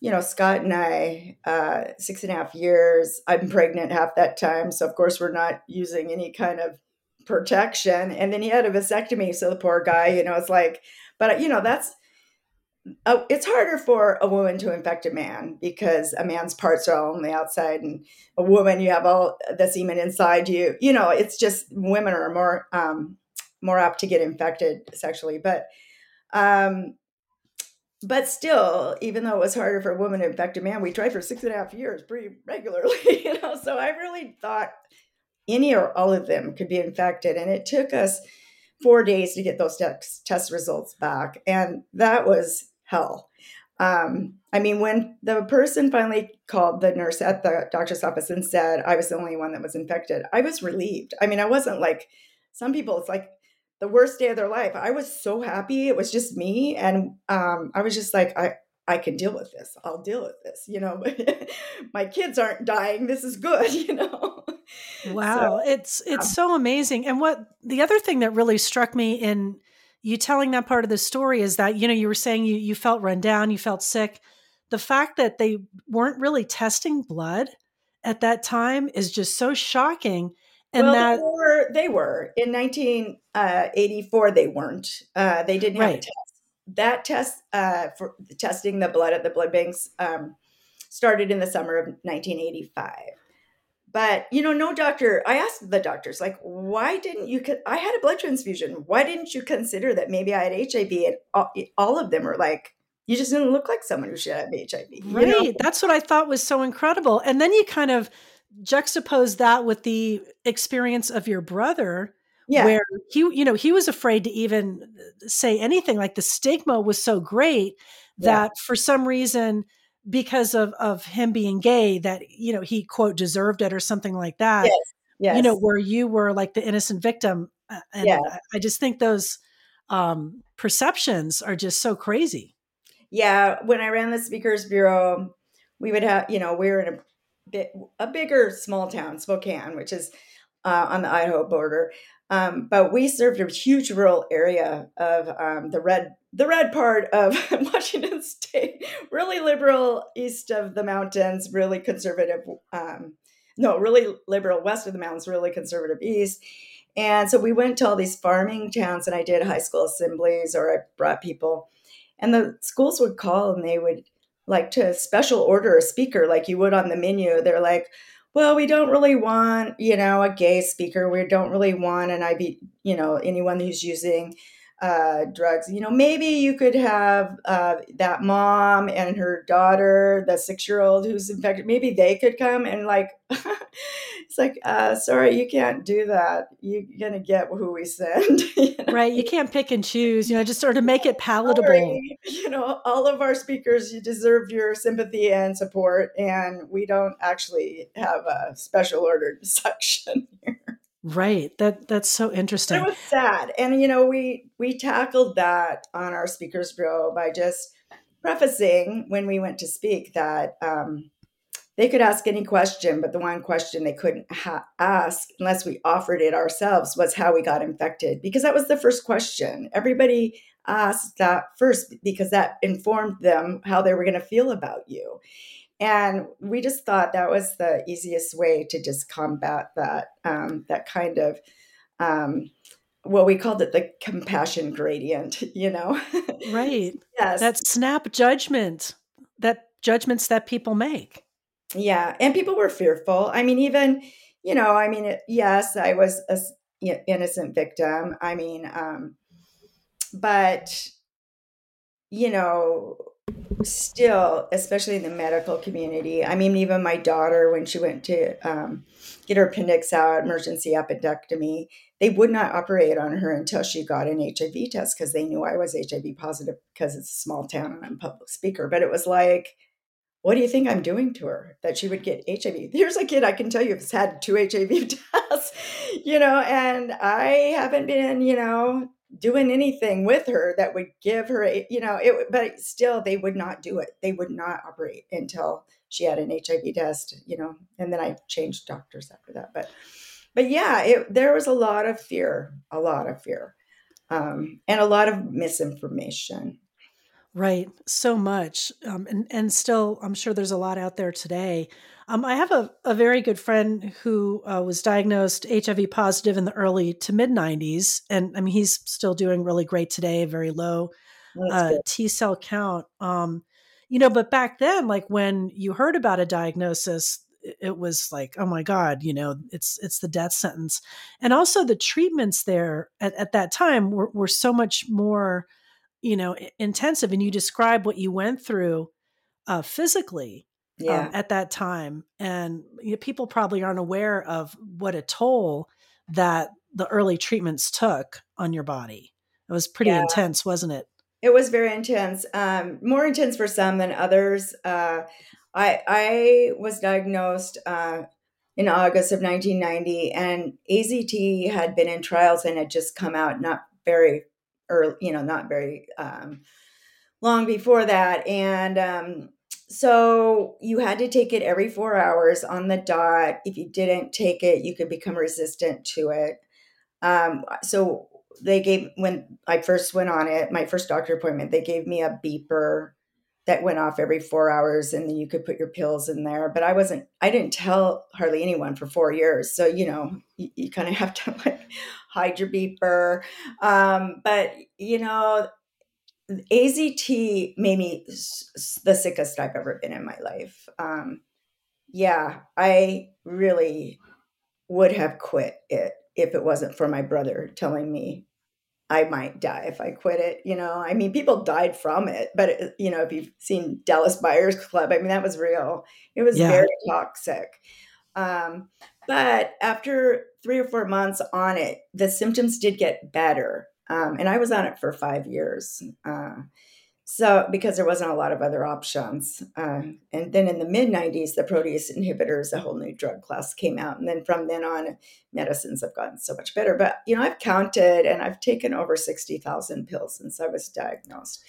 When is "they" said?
75.39-75.59, 81.17-81.23, 81.75-81.89, 84.31-84.49, 85.43-85.59, 163.67-163.79, 181.93-182.17, 211.79-211.89, 213.85-213.95, 223.81-223.95, 262.01-262.11, 265.13-265.25, 283.03-283.17, 284.03-284.13, 368.43-368.61, 371.51-371.61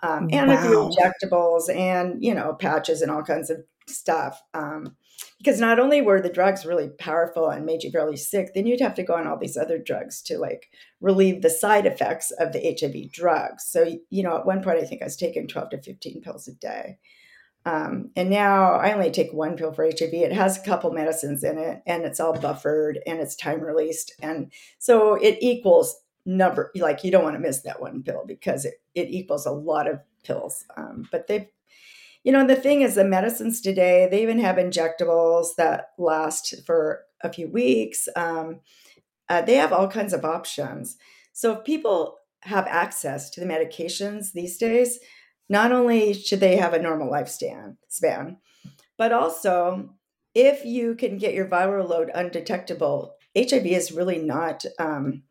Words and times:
Um, 0.00 0.28
and 0.30 0.48
wow. 0.48 0.54
a 0.54 0.62
few 0.62 0.76
injectables 0.78 1.74
and, 1.74 2.22
you 2.22 2.32
know, 2.32 2.54
patches 2.54 3.02
and 3.02 3.10
all 3.10 3.24
kinds 3.24 3.50
of 3.50 3.64
stuff. 3.88 4.40
Um, 4.54 4.96
because 5.38 5.60
not 5.60 5.78
only 5.78 6.02
were 6.02 6.20
the 6.20 6.28
drugs 6.28 6.66
really 6.66 6.88
powerful 6.88 7.48
and 7.48 7.64
made 7.64 7.82
you 7.82 7.90
really 7.94 8.16
sick, 8.16 8.52
then 8.54 8.66
you'd 8.66 8.80
have 8.80 8.94
to 8.94 9.02
go 9.02 9.14
on 9.14 9.26
all 9.26 9.38
these 9.38 9.56
other 9.56 9.78
drugs 9.78 10.20
to 10.22 10.38
like 10.38 10.70
relieve 11.00 11.42
the 11.42 11.50
side 11.50 11.86
effects 11.86 12.30
of 12.32 12.52
the 12.52 12.76
HIV 12.78 13.12
drugs. 13.12 13.64
So, 13.64 13.98
you 14.10 14.22
know, 14.22 14.36
at 14.36 14.46
one 14.46 14.62
point, 14.62 14.78
I 14.78 14.84
think 14.84 15.02
I 15.02 15.06
was 15.06 15.16
taking 15.16 15.48
12 15.48 15.70
to 15.70 15.82
15 15.82 16.20
pills 16.20 16.46
a 16.46 16.52
day. 16.52 16.98
Um, 17.66 18.10
and 18.16 18.30
now 18.30 18.72
I 18.72 18.92
only 18.92 19.10
take 19.10 19.32
one 19.32 19.56
pill 19.56 19.72
for 19.72 19.84
HIV. 19.84 20.12
It 20.12 20.32
has 20.32 20.56
a 20.56 20.62
couple 20.62 20.92
medicines 20.92 21.44
in 21.44 21.58
it 21.58 21.82
and 21.86 22.04
it's 22.04 22.20
all 22.20 22.38
buffered 22.38 22.98
and 23.06 23.18
it's 23.18 23.36
time 23.36 23.60
released. 23.60 24.14
And 24.22 24.50
so 24.78 25.14
it 25.14 25.38
equals 25.40 26.00
number, 26.24 26.70
like 26.74 27.04
you 27.04 27.10
don't 27.10 27.24
want 27.24 27.36
to 27.36 27.40
miss 27.40 27.62
that 27.62 27.80
one 27.80 28.02
pill 28.02 28.24
because 28.26 28.64
it, 28.64 28.74
it 28.94 29.08
equals 29.10 29.46
a 29.46 29.50
lot 29.50 29.88
of 29.90 30.00
pills. 30.24 30.64
Um, 30.76 31.06
but 31.10 31.26
they've 31.26 31.46
you 32.24 32.32
know, 32.32 32.46
the 32.46 32.56
thing 32.56 32.82
is, 32.82 32.94
the 32.94 33.04
medicines 33.04 33.60
today, 33.60 34.06
they 34.10 34.22
even 34.22 34.38
have 34.40 34.56
injectables 34.56 35.54
that 35.56 35.90
last 35.98 36.54
for 36.66 37.02
a 37.22 37.32
few 37.32 37.48
weeks. 37.48 38.08
Um, 38.14 38.60
uh, 39.28 39.42
they 39.42 39.54
have 39.54 39.72
all 39.72 39.88
kinds 39.88 40.12
of 40.12 40.24
options. 40.24 40.96
So 41.32 41.52
if 41.52 41.64
people 41.64 42.18
have 42.42 42.66
access 42.66 43.30
to 43.30 43.40
the 43.40 43.46
medications 43.46 44.32
these 44.32 44.58
days, 44.58 44.98
not 45.48 45.72
only 45.72 46.12
should 46.12 46.40
they 46.40 46.56
have 46.56 46.74
a 46.74 46.82
normal 46.82 47.10
lifespan 47.10 47.76
span, 47.88 48.38
but 48.98 49.12
also 49.12 49.90
if 50.34 50.64
you 50.64 50.94
can 50.94 51.18
get 51.18 51.34
your 51.34 51.46
viral 51.46 51.88
load 51.88 52.10
undetectable, 52.14 53.14
HIV 53.36 53.66
is 53.66 53.92
really 53.92 54.18
not 54.18 54.64
um, 54.78 55.22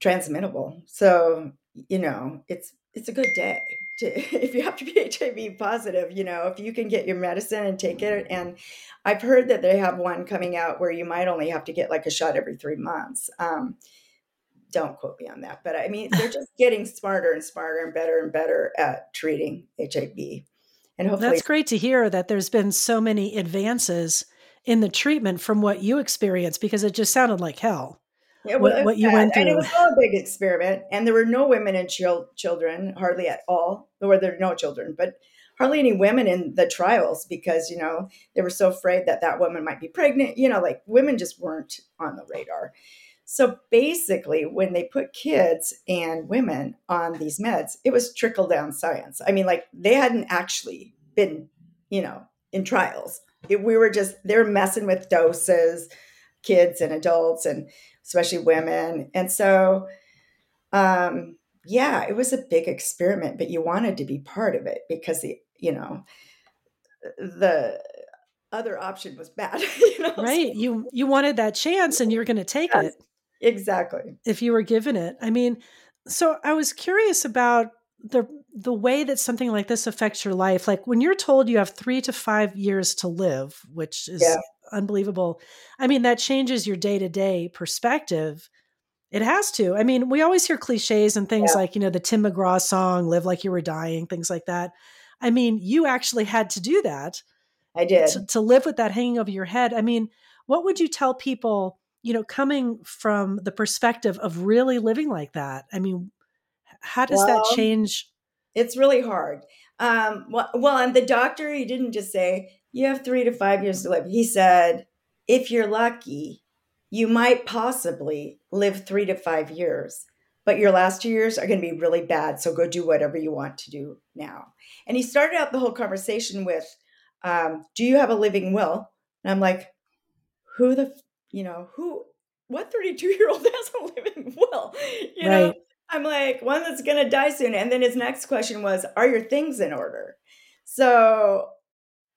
transmittable. 0.00 0.82
So 0.86 1.52
you 1.88 1.98
know, 1.98 2.42
it's 2.48 2.72
it's 2.94 3.08
a 3.08 3.12
good 3.12 3.32
day 3.34 3.62
to 3.98 4.06
if 4.36 4.54
you 4.54 4.62
have 4.62 4.76
to 4.76 4.84
be 4.84 4.94
HIV 5.18 5.58
positive, 5.58 6.16
you 6.16 6.24
know, 6.24 6.46
if 6.46 6.58
you 6.58 6.72
can 6.72 6.88
get 6.88 7.06
your 7.06 7.16
medicine 7.16 7.66
and 7.66 7.78
take 7.78 8.02
it. 8.02 8.26
And 8.30 8.56
I've 9.04 9.22
heard 9.22 9.48
that 9.48 9.62
they 9.62 9.78
have 9.78 9.98
one 9.98 10.24
coming 10.24 10.56
out 10.56 10.80
where 10.80 10.90
you 10.90 11.04
might 11.04 11.28
only 11.28 11.50
have 11.50 11.64
to 11.64 11.72
get 11.72 11.90
like 11.90 12.06
a 12.06 12.10
shot 12.10 12.36
every 12.36 12.56
three 12.56 12.76
months. 12.76 13.30
Um, 13.38 13.76
don't 14.70 14.98
quote 14.98 15.16
me 15.18 15.28
on 15.28 15.40
that, 15.40 15.60
but 15.64 15.76
I 15.76 15.88
mean, 15.88 16.10
they're 16.12 16.28
just 16.28 16.50
getting 16.58 16.84
smarter 16.84 17.32
and 17.32 17.42
smarter 17.42 17.84
and 17.84 17.94
better 17.94 18.18
and 18.18 18.32
better 18.32 18.72
at 18.76 19.12
treating 19.14 19.66
HIV. 19.80 20.42
And 20.98 21.08
hopefully, 21.08 21.30
that's 21.30 21.42
great 21.42 21.68
to 21.68 21.78
hear 21.78 22.10
that 22.10 22.28
there's 22.28 22.50
been 22.50 22.72
so 22.72 23.00
many 23.00 23.36
advances 23.36 24.26
in 24.64 24.80
the 24.80 24.88
treatment 24.88 25.40
from 25.40 25.62
what 25.62 25.82
you 25.82 25.98
experienced 25.98 26.60
because 26.60 26.84
it 26.84 26.92
just 26.92 27.12
sounded 27.12 27.40
like 27.40 27.60
hell. 27.60 28.02
It 28.46 28.60
what, 28.60 28.84
what 28.84 28.98
you 28.98 29.12
went 29.12 29.34
through. 29.34 29.42
And 29.42 29.50
it 29.50 29.56
was 29.56 29.70
all 29.76 29.88
a 29.88 29.96
big 29.98 30.14
experiment. 30.14 30.84
And 30.90 31.06
there 31.06 31.14
were 31.14 31.24
no 31.24 31.48
women 31.48 31.74
and 31.74 31.88
chil- 31.88 32.28
children, 32.36 32.94
hardly 32.96 33.28
at 33.28 33.40
all. 33.48 33.90
There 34.00 34.08
were 34.08 34.18
there 34.18 34.36
no 34.38 34.54
children, 34.54 34.94
but 34.96 35.14
hardly 35.58 35.80
any 35.80 35.92
women 35.92 36.26
in 36.26 36.54
the 36.54 36.68
trials 36.68 37.26
because, 37.26 37.68
you 37.68 37.76
know, 37.76 38.08
they 38.34 38.42
were 38.42 38.50
so 38.50 38.68
afraid 38.68 39.06
that 39.06 39.20
that 39.20 39.40
woman 39.40 39.64
might 39.64 39.80
be 39.80 39.88
pregnant. 39.88 40.38
You 40.38 40.48
know, 40.48 40.60
like 40.60 40.82
women 40.86 41.18
just 41.18 41.40
weren't 41.40 41.80
on 41.98 42.16
the 42.16 42.24
radar. 42.32 42.72
So 43.24 43.58
basically, 43.70 44.44
when 44.44 44.72
they 44.72 44.84
put 44.84 45.12
kids 45.12 45.74
and 45.86 46.30
women 46.30 46.76
on 46.88 47.14
these 47.14 47.38
meds, 47.38 47.76
it 47.84 47.92
was 47.92 48.14
trickle 48.14 48.46
down 48.46 48.72
science. 48.72 49.20
I 49.26 49.32
mean, 49.32 49.44
like 49.44 49.66
they 49.74 49.94
hadn't 49.94 50.28
actually 50.30 50.94
been, 51.14 51.48
you 51.90 52.00
know, 52.00 52.22
in 52.52 52.64
trials. 52.64 53.20
It, 53.50 53.62
we 53.62 53.76
were 53.76 53.90
just, 53.90 54.16
they're 54.24 54.46
messing 54.46 54.86
with 54.86 55.10
doses, 55.10 55.90
kids 56.42 56.80
and 56.80 56.92
adults. 56.92 57.46
And 57.46 57.68
especially 58.08 58.38
women. 58.38 59.10
And 59.14 59.30
so, 59.30 59.86
um, 60.72 61.36
yeah, 61.66 62.06
it 62.08 62.16
was 62.16 62.32
a 62.32 62.38
big 62.38 62.66
experiment, 62.66 63.36
but 63.36 63.50
you 63.50 63.62
wanted 63.62 63.98
to 63.98 64.04
be 64.04 64.18
part 64.18 64.56
of 64.56 64.66
it 64.66 64.80
because 64.88 65.20
the, 65.20 65.36
you 65.58 65.72
know, 65.72 66.04
the 67.18 67.78
other 68.50 68.82
option 68.82 69.16
was 69.16 69.28
bad. 69.28 69.62
You 69.78 69.98
know? 70.00 70.14
Right. 70.16 70.54
You 70.54 70.88
you 70.92 71.06
wanted 71.06 71.36
that 71.36 71.54
chance 71.54 72.00
and 72.00 72.12
you're 72.12 72.24
going 72.24 72.36
to 72.36 72.44
take 72.44 72.70
yes. 72.72 72.86
it. 72.86 72.94
exactly. 73.40 74.16
If 74.24 74.42
you 74.42 74.52
were 74.52 74.62
given 74.62 74.96
it. 74.96 75.16
I 75.20 75.30
mean, 75.30 75.58
so 76.06 76.36
I 76.44 76.54
was 76.54 76.72
curious 76.72 77.24
about 77.24 77.68
the 78.02 78.26
the 78.54 78.72
way 78.72 79.04
that 79.04 79.18
something 79.18 79.50
like 79.50 79.66
this 79.66 79.86
affects 79.86 80.24
your 80.24 80.34
life. 80.34 80.66
Like 80.68 80.86
when 80.86 81.00
you're 81.00 81.14
told 81.14 81.48
you 81.48 81.58
have 81.58 81.70
3 81.70 82.00
to 82.02 82.12
5 82.12 82.56
years 82.56 82.94
to 82.96 83.08
live, 83.08 83.60
which 83.72 84.08
is 84.08 84.22
yeah. 84.22 84.36
Unbelievable. 84.72 85.40
I 85.78 85.86
mean, 85.86 86.02
that 86.02 86.18
changes 86.18 86.66
your 86.66 86.76
day-to-day 86.76 87.50
perspective. 87.54 88.48
It 89.10 89.22
has 89.22 89.50
to. 89.52 89.74
I 89.74 89.84
mean, 89.84 90.08
we 90.08 90.22
always 90.22 90.46
hear 90.46 90.58
cliches 90.58 91.16
and 91.16 91.28
things 91.28 91.52
yeah. 91.54 91.60
like, 91.60 91.74
you 91.74 91.80
know, 91.80 91.90
the 91.90 92.00
Tim 92.00 92.24
McGraw 92.24 92.60
song, 92.60 93.08
Live 93.08 93.24
Like 93.24 93.44
You 93.44 93.50
Were 93.50 93.60
Dying, 93.60 94.06
things 94.06 94.28
like 94.28 94.46
that. 94.46 94.72
I 95.20 95.30
mean, 95.30 95.58
you 95.60 95.86
actually 95.86 96.24
had 96.24 96.50
to 96.50 96.60
do 96.60 96.82
that. 96.82 97.22
I 97.74 97.84
did. 97.84 98.08
To, 98.10 98.26
to 98.26 98.40
live 98.40 98.66
with 98.66 98.76
that 98.76 98.92
hanging 98.92 99.18
over 99.18 99.30
your 99.30 99.44
head. 99.44 99.72
I 99.72 99.82
mean, 99.82 100.08
what 100.46 100.64
would 100.64 100.78
you 100.78 100.88
tell 100.88 101.14
people, 101.14 101.78
you 102.02 102.12
know, 102.12 102.24
coming 102.24 102.80
from 102.84 103.40
the 103.42 103.52
perspective 103.52 104.18
of 104.18 104.42
really 104.42 104.78
living 104.78 105.08
like 105.08 105.32
that? 105.32 105.66
I 105.72 105.78
mean, 105.78 106.10
how 106.80 107.06
does 107.06 107.18
well, 107.18 107.26
that 107.28 107.56
change? 107.56 108.10
It's 108.54 108.76
really 108.76 109.00
hard. 109.00 109.44
Um, 109.78 110.26
well, 110.30 110.50
well, 110.54 110.78
and 110.78 110.94
the 110.94 111.04
doctor, 111.04 111.52
he 111.52 111.64
didn't 111.64 111.92
just 111.92 112.12
say, 112.12 112.50
you 112.78 112.86
have 112.86 113.04
three 113.04 113.24
to 113.24 113.32
five 113.32 113.64
years 113.64 113.82
to 113.82 113.90
live. 113.90 114.06
He 114.06 114.22
said, 114.22 114.86
if 115.26 115.50
you're 115.50 115.66
lucky, 115.66 116.44
you 116.90 117.08
might 117.08 117.44
possibly 117.44 118.38
live 118.52 118.86
three 118.86 119.04
to 119.06 119.16
five 119.16 119.50
years, 119.50 120.06
but 120.46 120.58
your 120.58 120.70
last 120.70 121.02
two 121.02 121.08
years 121.08 121.38
are 121.38 121.48
going 121.48 121.60
to 121.60 121.70
be 121.70 121.76
really 121.76 122.02
bad. 122.02 122.40
So 122.40 122.54
go 122.54 122.68
do 122.68 122.86
whatever 122.86 123.18
you 123.18 123.32
want 123.32 123.58
to 123.58 123.72
do 123.72 123.98
now. 124.14 124.52
And 124.86 124.96
he 124.96 125.02
started 125.02 125.36
out 125.36 125.50
the 125.50 125.58
whole 125.58 125.72
conversation 125.72 126.44
with, 126.44 126.64
um, 127.24 127.64
Do 127.74 127.82
you 127.82 127.96
have 127.96 128.10
a 128.10 128.14
living 128.14 128.52
will? 128.52 128.88
And 129.24 129.32
I'm 129.32 129.40
like, 129.40 129.66
Who 130.56 130.76
the, 130.76 130.94
you 131.32 131.42
know, 131.42 131.68
who, 131.74 132.04
what 132.46 132.72
32 132.72 133.06
year 133.06 133.28
old 133.28 133.42
has 133.52 133.70
a 133.74 133.84
living 133.86 134.36
will? 134.36 134.72
You 135.16 135.28
right. 135.28 135.46
know, 135.48 135.54
I'm 135.90 136.04
like, 136.04 136.42
one 136.42 136.62
that's 136.62 136.82
going 136.82 137.02
to 137.02 137.10
die 137.10 137.30
soon. 137.30 137.56
And 137.56 137.72
then 137.72 137.82
his 137.82 137.96
next 137.96 138.26
question 138.26 138.62
was, 138.62 138.86
Are 138.96 139.08
your 139.08 139.22
things 139.22 139.58
in 139.58 139.72
order? 139.72 140.14
So, 140.64 141.48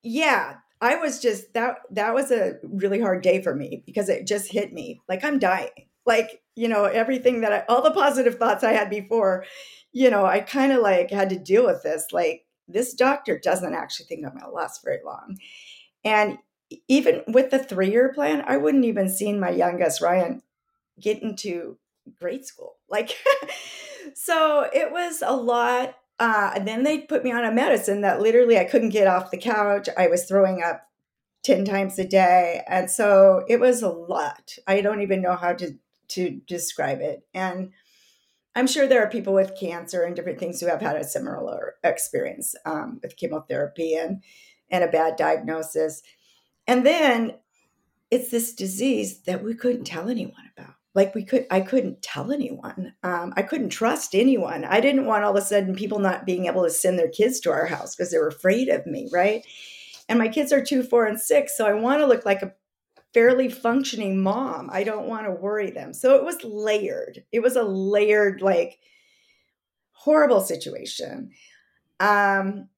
yeah, 0.03 0.55
I 0.81 0.95
was 0.95 1.19
just 1.19 1.53
that 1.53 1.77
that 1.91 2.13
was 2.13 2.31
a 2.31 2.55
really 2.63 2.99
hard 2.99 3.21
day 3.21 3.41
for 3.41 3.55
me 3.55 3.83
because 3.85 4.09
it 4.09 4.25
just 4.27 4.51
hit 4.51 4.73
me 4.73 4.99
like 5.07 5.23
I'm 5.23 5.39
dying. 5.39 5.69
Like, 6.05 6.41
you 6.55 6.67
know, 6.67 6.85
everything 6.85 7.41
that 7.41 7.53
I 7.53 7.63
all 7.69 7.83
the 7.83 7.91
positive 7.91 8.37
thoughts 8.37 8.63
I 8.63 8.73
had 8.73 8.89
before, 8.89 9.45
you 9.91 10.09
know, 10.09 10.25
I 10.25 10.39
kind 10.39 10.71
of 10.71 10.81
like 10.81 11.11
had 11.11 11.29
to 11.29 11.37
deal 11.37 11.65
with 11.65 11.83
this 11.83 12.07
like 12.11 12.45
this 12.67 12.93
doctor 12.93 13.37
doesn't 13.37 13.75
actually 13.75 14.07
think 14.07 14.25
I'm 14.25 14.31
going 14.31 14.43
to 14.43 14.49
last 14.49 14.83
very 14.83 14.99
long. 15.05 15.37
And 16.03 16.37
even 16.87 17.21
with 17.27 17.51
the 17.51 17.59
3-year 17.59 18.13
plan, 18.13 18.43
I 18.47 18.57
wouldn't 18.57 18.85
even 18.85 19.09
seen 19.09 19.39
my 19.39 19.49
youngest 19.49 20.01
Ryan 20.01 20.41
get 20.99 21.21
into 21.21 21.77
grade 22.19 22.45
school. 22.45 22.77
Like 22.89 23.15
so 24.15 24.67
it 24.73 24.91
was 24.91 25.21
a 25.23 25.35
lot 25.35 25.95
uh, 26.21 26.51
and 26.55 26.67
then 26.67 26.83
they 26.83 26.99
put 26.99 27.23
me 27.23 27.31
on 27.31 27.43
a 27.43 27.51
medicine 27.51 28.01
that 28.01 28.21
literally 28.21 28.59
I 28.59 28.63
couldn't 28.63 28.89
get 28.89 29.07
off 29.07 29.31
the 29.31 29.39
couch. 29.39 29.89
I 29.97 30.05
was 30.05 30.25
throwing 30.25 30.61
up 30.61 30.87
10 31.41 31.65
times 31.65 31.97
a 31.97 32.07
day. 32.07 32.61
And 32.67 32.91
so 32.91 33.43
it 33.49 33.59
was 33.59 33.81
a 33.81 33.89
lot. 33.89 34.55
I 34.67 34.81
don't 34.81 35.01
even 35.01 35.23
know 35.23 35.35
how 35.35 35.53
to, 35.53 35.79
to 36.09 36.39
describe 36.45 37.01
it. 37.01 37.25
And 37.33 37.71
I'm 38.53 38.67
sure 38.67 38.85
there 38.85 39.03
are 39.03 39.09
people 39.09 39.33
with 39.33 39.57
cancer 39.59 40.03
and 40.03 40.15
different 40.15 40.37
things 40.37 40.59
who 40.59 40.67
have 40.67 40.81
had 40.81 40.95
a 40.95 41.03
similar 41.03 41.73
experience 41.83 42.53
um, 42.67 42.99
with 43.01 43.17
chemotherapy 43.17 43.95
and, 43.95 44.21
and 44.69 44.83
a 44.83 44.89
bad 44.89 45.15
diagnosis. 45.15 46.03
And 46.67 46.85
then 46.85 47.33
it's 48.11 48.29
this 48.29 48.53
disease 48.53 49.21
that 49.21 49.43
we 49.43 49.55
couldn't 49.55 49.85
tell 49.85 50.07
anyone 50.07 50.51
about 50.55 50.75
like 50.93 51.15
we 51.15 51.23
could 51.23 51.45
i 51.49 51.61
couldn't 51.61 52.01
tell 52.01 52.31
anyone. 52.31 52.93
Um, 53.03 53.33
i 53.35 53.41
couldn't 53.41 53.69
trust 53.69 54.15
anyone. 54.15 54.65
I 54.65 54.79
didn't 54.81 55.05
want 55.05 55.23
all 55.23 55.35
of 55.35 55.41
a 55.41 55.45
sudden 55.45 55.75
people 55.75 55.99
not 55.99 56.25
being 56.25 56.45
able 56.45 56.63
to 56.63 56.69
send 56.69 56.97
their 56.99 57.09
kids 57.09 57.39
to 57.41 57.51
our 57.51 57.65
house 57.65 57.95
because 57.95 58.11
they 58.11 58.17
were 58.17 58.27
afraid 58.27 58.69
of 58.69 58.85
me 58.85 59.09
right? 59.11 59.45
And 60.09 60.19
my 60.19 60.27
kids 60.27 60.51
are 60.51 60.63
two 60.63 60.83
four 60.83 61.05
and 61.05 61.19
six 61.19 61.57
so 61.57 61.65
i 61.65 61.73
want 61.73 61.99
to 61.99 62.07
look 62.07 62.25
like 62.25 62.41
a 62.41 62.53
fairly 63.13 63.49
functioning 63.49 64.23
mom. 64.23 64.69
I 64.71 64.85
don't 64.85 65.05
want 65.05 65.25
to 65.25 65.33
worry 65.33 65.69
them. 65.69 65.93
So 65.93 66.15
it 66.15 66.23
was 66.23 66.41
layered. 66.45 67.25
It 67.33 67.41
was 67.41 67.57
a 67.57 67.63
layered 67.63 68.41
like 68.41 68.79
horrible 69.91 70.39
situation. 70.39 71.31
Um 71.99 72.69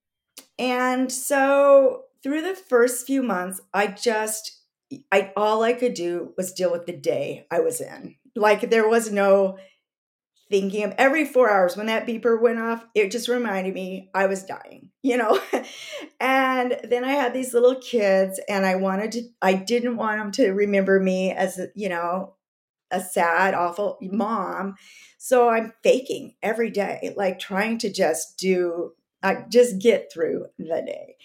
and 0.59 1.11
so 1.11 2.03
through 2.21 2.41
the 2.41 2.55
first 2.55 3.05
few 3.05 3.21
months 3.21 3.59
i 3.73 3.87
just 3.87 4.62
I 5.11 5.31
all 5.35 5.63
I 5.63 5.73
could 5.73 5.93
do 5.93 6.33
was 6.37 6.53
deal 6.53 6.71
with 6.71 6.85
the 6.85 6.97
day 6.97 7.45
I 7.51 7.59
was 7.59 7.81
in. 7.81 8.15
Like 8.35 8.69
there 8.69 8.87
was 8.87 9.11
no 9.11 9.57
thinking 10.53 10.83
of 10.83 10.93
every 10.99 11.25
four 11.25 11.49
hours 11.49 11.75
when 11.75 11.87
that 11.87 12.05
beeper 12.05 12.39
went 12.39 12.59
off, 12.59 12.85
it 12.93 13.09
just 13.09 13.27
reminded 13.27 13.73
me 13.73 14.11
I 14.13 14.27
was 14.27 14.43
dying, 14.43 14.89
you 15.01 15.17
know? 15.17 15.39
and 16.19 16.79
then 16.83 17.03
I 17.03 17.13
had 17.13 17.33
these 17.33 17.55
little 17.55 17.75
kids 17.75 18.39
and 18.47 18.63
I 18.65 18.75
wanted 18.75 19.11
to, 19.13 19.23
I 19.41 19.53
didn't 19.53 19.97
want 19.97 20.19
them 20.19 20.31
to 20.33 20.51
remember 20.51 20.99
me 20.99 21.31
as, 21.31 21.59
you 21.73 21.89
know, 21.89 22.35
a 22.91 23.01
sad, 23.01 23.55
awful 23.55 23.97
mom. 24.01 24.75
So 25.17 25.49
I'm 25.49 25.73
faking 25.81 26.35
every 26.43 26.69
day, 26.69 27.13
like 27.17 27.39
trying 27.39 27.79
to 27.79 27.91
just 27.91 28.37
do, 28.37 28.91
I 29.23 29.45
just 29.49 29.79
get 29.79 30.11
through 30.13 30.45
the 30.59 30.83
day. 30.85 31.15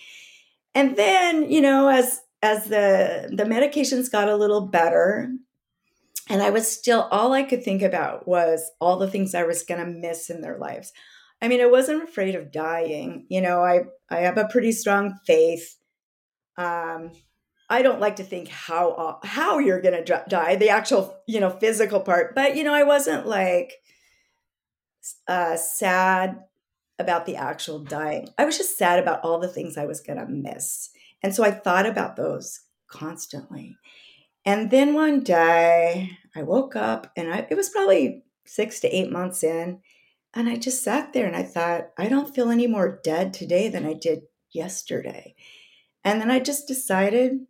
And 0.74 0.96
then, 0.96 1.50
you 1.50 1.60
know, 1.60 1.88
as 1.88 2.20
as 2.42 2.66
the 2.66 3.28
the 3.32 3.44
medications 3.44 4.10
got 4.10 4.28
a 4.28 4.36
little 4.36 4.60
better 4.60 5.30
and 6.28 6.42
i 6.42 6.50
was 6.50 6.70
still 6.70 7.08
all 7.10 7.32
i 7.32 7.42
could 7.42 7.62
think 7.62 7.82
about 7.82 8.28
was 8.28 8.70
all 8.80 8.96
the 8.96 9.10
things 9.10 9.34
i 9.34 9.42
was 9.42 9.62
going 9.62 9.80
to 9.80 9.86
miss 9.90 10.30
in 10.30 10.40
their 10.40 10.58
lives. 10.58 10.92
I 11.40 11.48
mean 11.48 11.60
i 11.60 11.66
wasn't 11.66 12.02
afraid 12.02 12.34
of 12.34 12.52
dying 12.52 13.26
you 13.28 13.40
know 13.40 13.62
i 13.62 13.82
i 14.10 14.18
have 14.20 14.38
a 14.38 14.48
pretty 14.48 14.72
strong 14.72 15.18
faith. 15.26 15.76
Um 16.56 17.12
i 17.70 17.82
don't 17.82 18.00
like 18.00 18.16
to 18.16 18.24
think 18.24 18.48
how 18.48 19.18
how 19.24 19.58
you're 19.58 19.82
going 19.82 20.04
to 20.04 20.24
die 20.28 20.56
the 20.56 20.70
actual 20.70 21.16
you 21.26 21.40
know 21.40 21.50
physical 21.50 22.00
part 22.00 22.34
but 22.34 22.56
you 22.56 22.64
know 22.64 22.74
i 22.74 22.82
wasn't 22.82 23.26
like 23.26 23.74
uh 25.26 25.56
sad 25.56 26.38
about 27.00 27.26
the 27.26 27.36
actual 27.36 27.78
dying. 27.78 28.28
I 28.36 28.44
was 28.44 28.58
just 28.58 28.76
sad 28.76 28.98
about 28.98 29.20
all 29.22 29.38
the 29.38 29.48
things 29.48 29.76
i 29.76 29.86
was 29.86 30.00
going 30.00 30.18
to 30.18 30.26
miss 30.26 30.90
and 31.22 31.34
so 31.34 31.44
I 31.44 31.50
thought 31.50 31.86
about 31.86 32.16
those 32.16 32.60
constantly. 32.88 33.76
And 34.44 34.70
then 34.70 34.94
one 34.94 35.20
day 35.20 36.18
I 36.34 36.42
woke 36.42 36.76
up 36.76 37.12
and 37.16 37.32
I, 37.32 37.46
it 37.50 37.54
was 37.54 37.68
probably 37.68 38.24
six 38.46 38.80
to 38.80 38.88
eight 38.88 39.10
months 39.10 39.44
in. 39.44 39.80
And 40.34 40.48
I 40.48 40.56
just 40.56 40.82
sat 40.82 41.12
there 41.12 41.26
and 41.26 41.36
I 41.36 41.42
thought, 41.42 41.88
I 41.98 42.08
don't 42.08 42.34
feel 42.34 42.50
any 42.50 42.66
more 42.66 43.00
dead 43.02 43.34
today 43.34 43.68
than 43.68 43.84
I 43.84 43.94
did 43.94 44.22
yesterday. 44.50 45.34
And 46.04 46.20
then 46.20 46.30
I 46.30 46.38
just 46.38 46.68
decided 46.68 47.40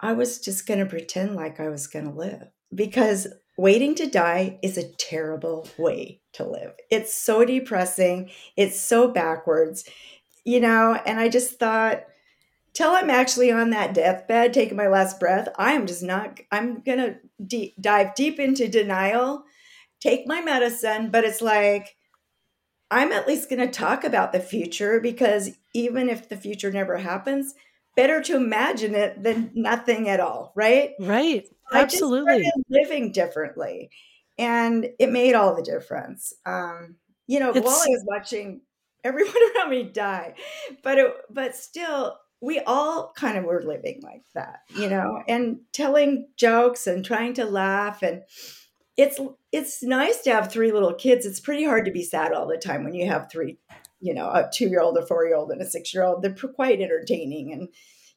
I 0.00 0.12
was 0.12 0.40
just 0.40 0.66
going 0.66 0.80
to 0.80 0.86
pretend 0.86 1.36
like 1.36 1.60
I 1.60 1.68
was 1.68 1.86
going 1.86 2.06
to 2.06 2.10
live 2.10 2.48
because 2.74 3.28
waiting 3.56 3.94
to 3.96 4.06
die 4.06 4.58
is 4.62 4.76
a 4.76 4.90
terrible 4.94 5.68
way 5.78 6.20
to 6.32 6.44
live. 6.44 6.72
It's 6.90 7.14
so 7.14 7.44
depressing, 7.44 8.30
it's 8.56 8.80
so 8.80 9.08
backwards, 9.08 9.84
you 10.44 10.58
know. 10.60 10.98
And 11.06 11.20
I 11.20 11.28
just 11.28 11.58
thought, 11.58 12.04
till 12.74 12.90
I'm 12.90 13.10
actually 13.10 13.50
on 13.50 13.70
that 13.70 13.94
deathbed, 13.94 14.52
taking 14.52 14.76
my 14.76 14.88
last 14.88 15.20
breath, 15.20 15.48
I 15.56 15.72
am 15.72 15.86
just 15.86 16.02
not, 16.02 16.40
I'm 16.50 16.80
going 16.80 16.98
to 16.98 17.16
de- 17.44 17.74
dive 17.80 18.14
deep 18.14 18.40
into 18.40 18.68
denial, 18.68 19.44
take 20.00 20.26
my 20.26 20.40
medicine, 20.40 21.10
but 21.10 21.24
it's 21.24 21.42
like, 21.42 21.96
I'm 22.90 23.12
at 23.12 23.26
least 23.26 23.48
going 23.48 23.60
to 23.60 23.70
talk 23.70 24.04
about 24.04 24.32
the 24.32 24.40
future 24.40 25.00
because 25.00 25.50
even 25.74 26.08
if 26.08 26.28
the 26.28 26.36
future 26.36 26.70
never 26.70 26.98
happens, 26.98 27.54
better 27.96 28.20
to 28.22 28.36
imagine 28.36 28.94
it 28.94 29.22
than 29.22 29.50
nothing 29.54 30.08
at 30.08 30.20
all, 30.20 30.52
right? 30.54 30.90
Right. 31.00 31.46
Absolutely. 31.72 32.44
living 32.68 33.12
differently. 33.12 33.90
And 34.38 34.88
it 34.98 35.10
made 35.10 35.34
all 35.34 35.54
the 35.54 35.62
difference. 35.62 36.32
Um, 36.44 36.96
you 37.26 37.40
know, 37.40 37.52
it's, 37.52 37.64
while 37.64 37.76
I 37.76 37.88
was 37.88 38.04
watching 38.06 38.60
everyone 39.04 39.34
around 39.56 39.70
me 39.70 39.84
die, 39.84 40.34
but 40.82 40.98
it, 40.98 41.14
but 41.30 41.56
still, 41.56 42.18
we 42.42 42.58
all 42.66 43.12
kind 43.16 43.38
of 43.38 43.44
were 43.44 43.62
living 43.62 44.00
like 44.02 44.24
that, 44.34 44.62
you 44.76 44.90
know, 44.90 45.22
and 45.28 45.60
telling 45.72 46.28
jokes 46.36 46.88
and 46.88 47.04
trying 47.04 47.34
to 47.34 47.44
laugh 47.44 48.02
and 48.02 48.22
it's 48.96 49.18
it's 49.52 49.82
nice 49.82 50.20
to 50.22 50.32
have 50.32 50.52
three 50.52 50.72
little 50.72 50.92
kids. 50.92 51.24
It's 51.24 51.40
pretty 51.40 51.64
hard 51.64 51.86
to 51.86 51.92
be 51.92 52.02
sad 52.02 52.32
all 52.32 52.46
the 52.46 52.58
time 52.58 52.84
when 52.84 52.94
you 52.94 53.06
have 53.06 53.30
three, 53.30 53.58
you 54.00 54.12
know, 54.12 54.28
a 54.28 54.44
2-year-old, 54.44 54.98
a 54.98 55.02
4-year-old 55.02 55.50
and 55.50 55.62
a 55.62 55.64
6-year-old. 55.64 56.22
They're 56.22 56.34
quite 56.34 56.80
entertaining 56.80 57.52
and 57.52 57.68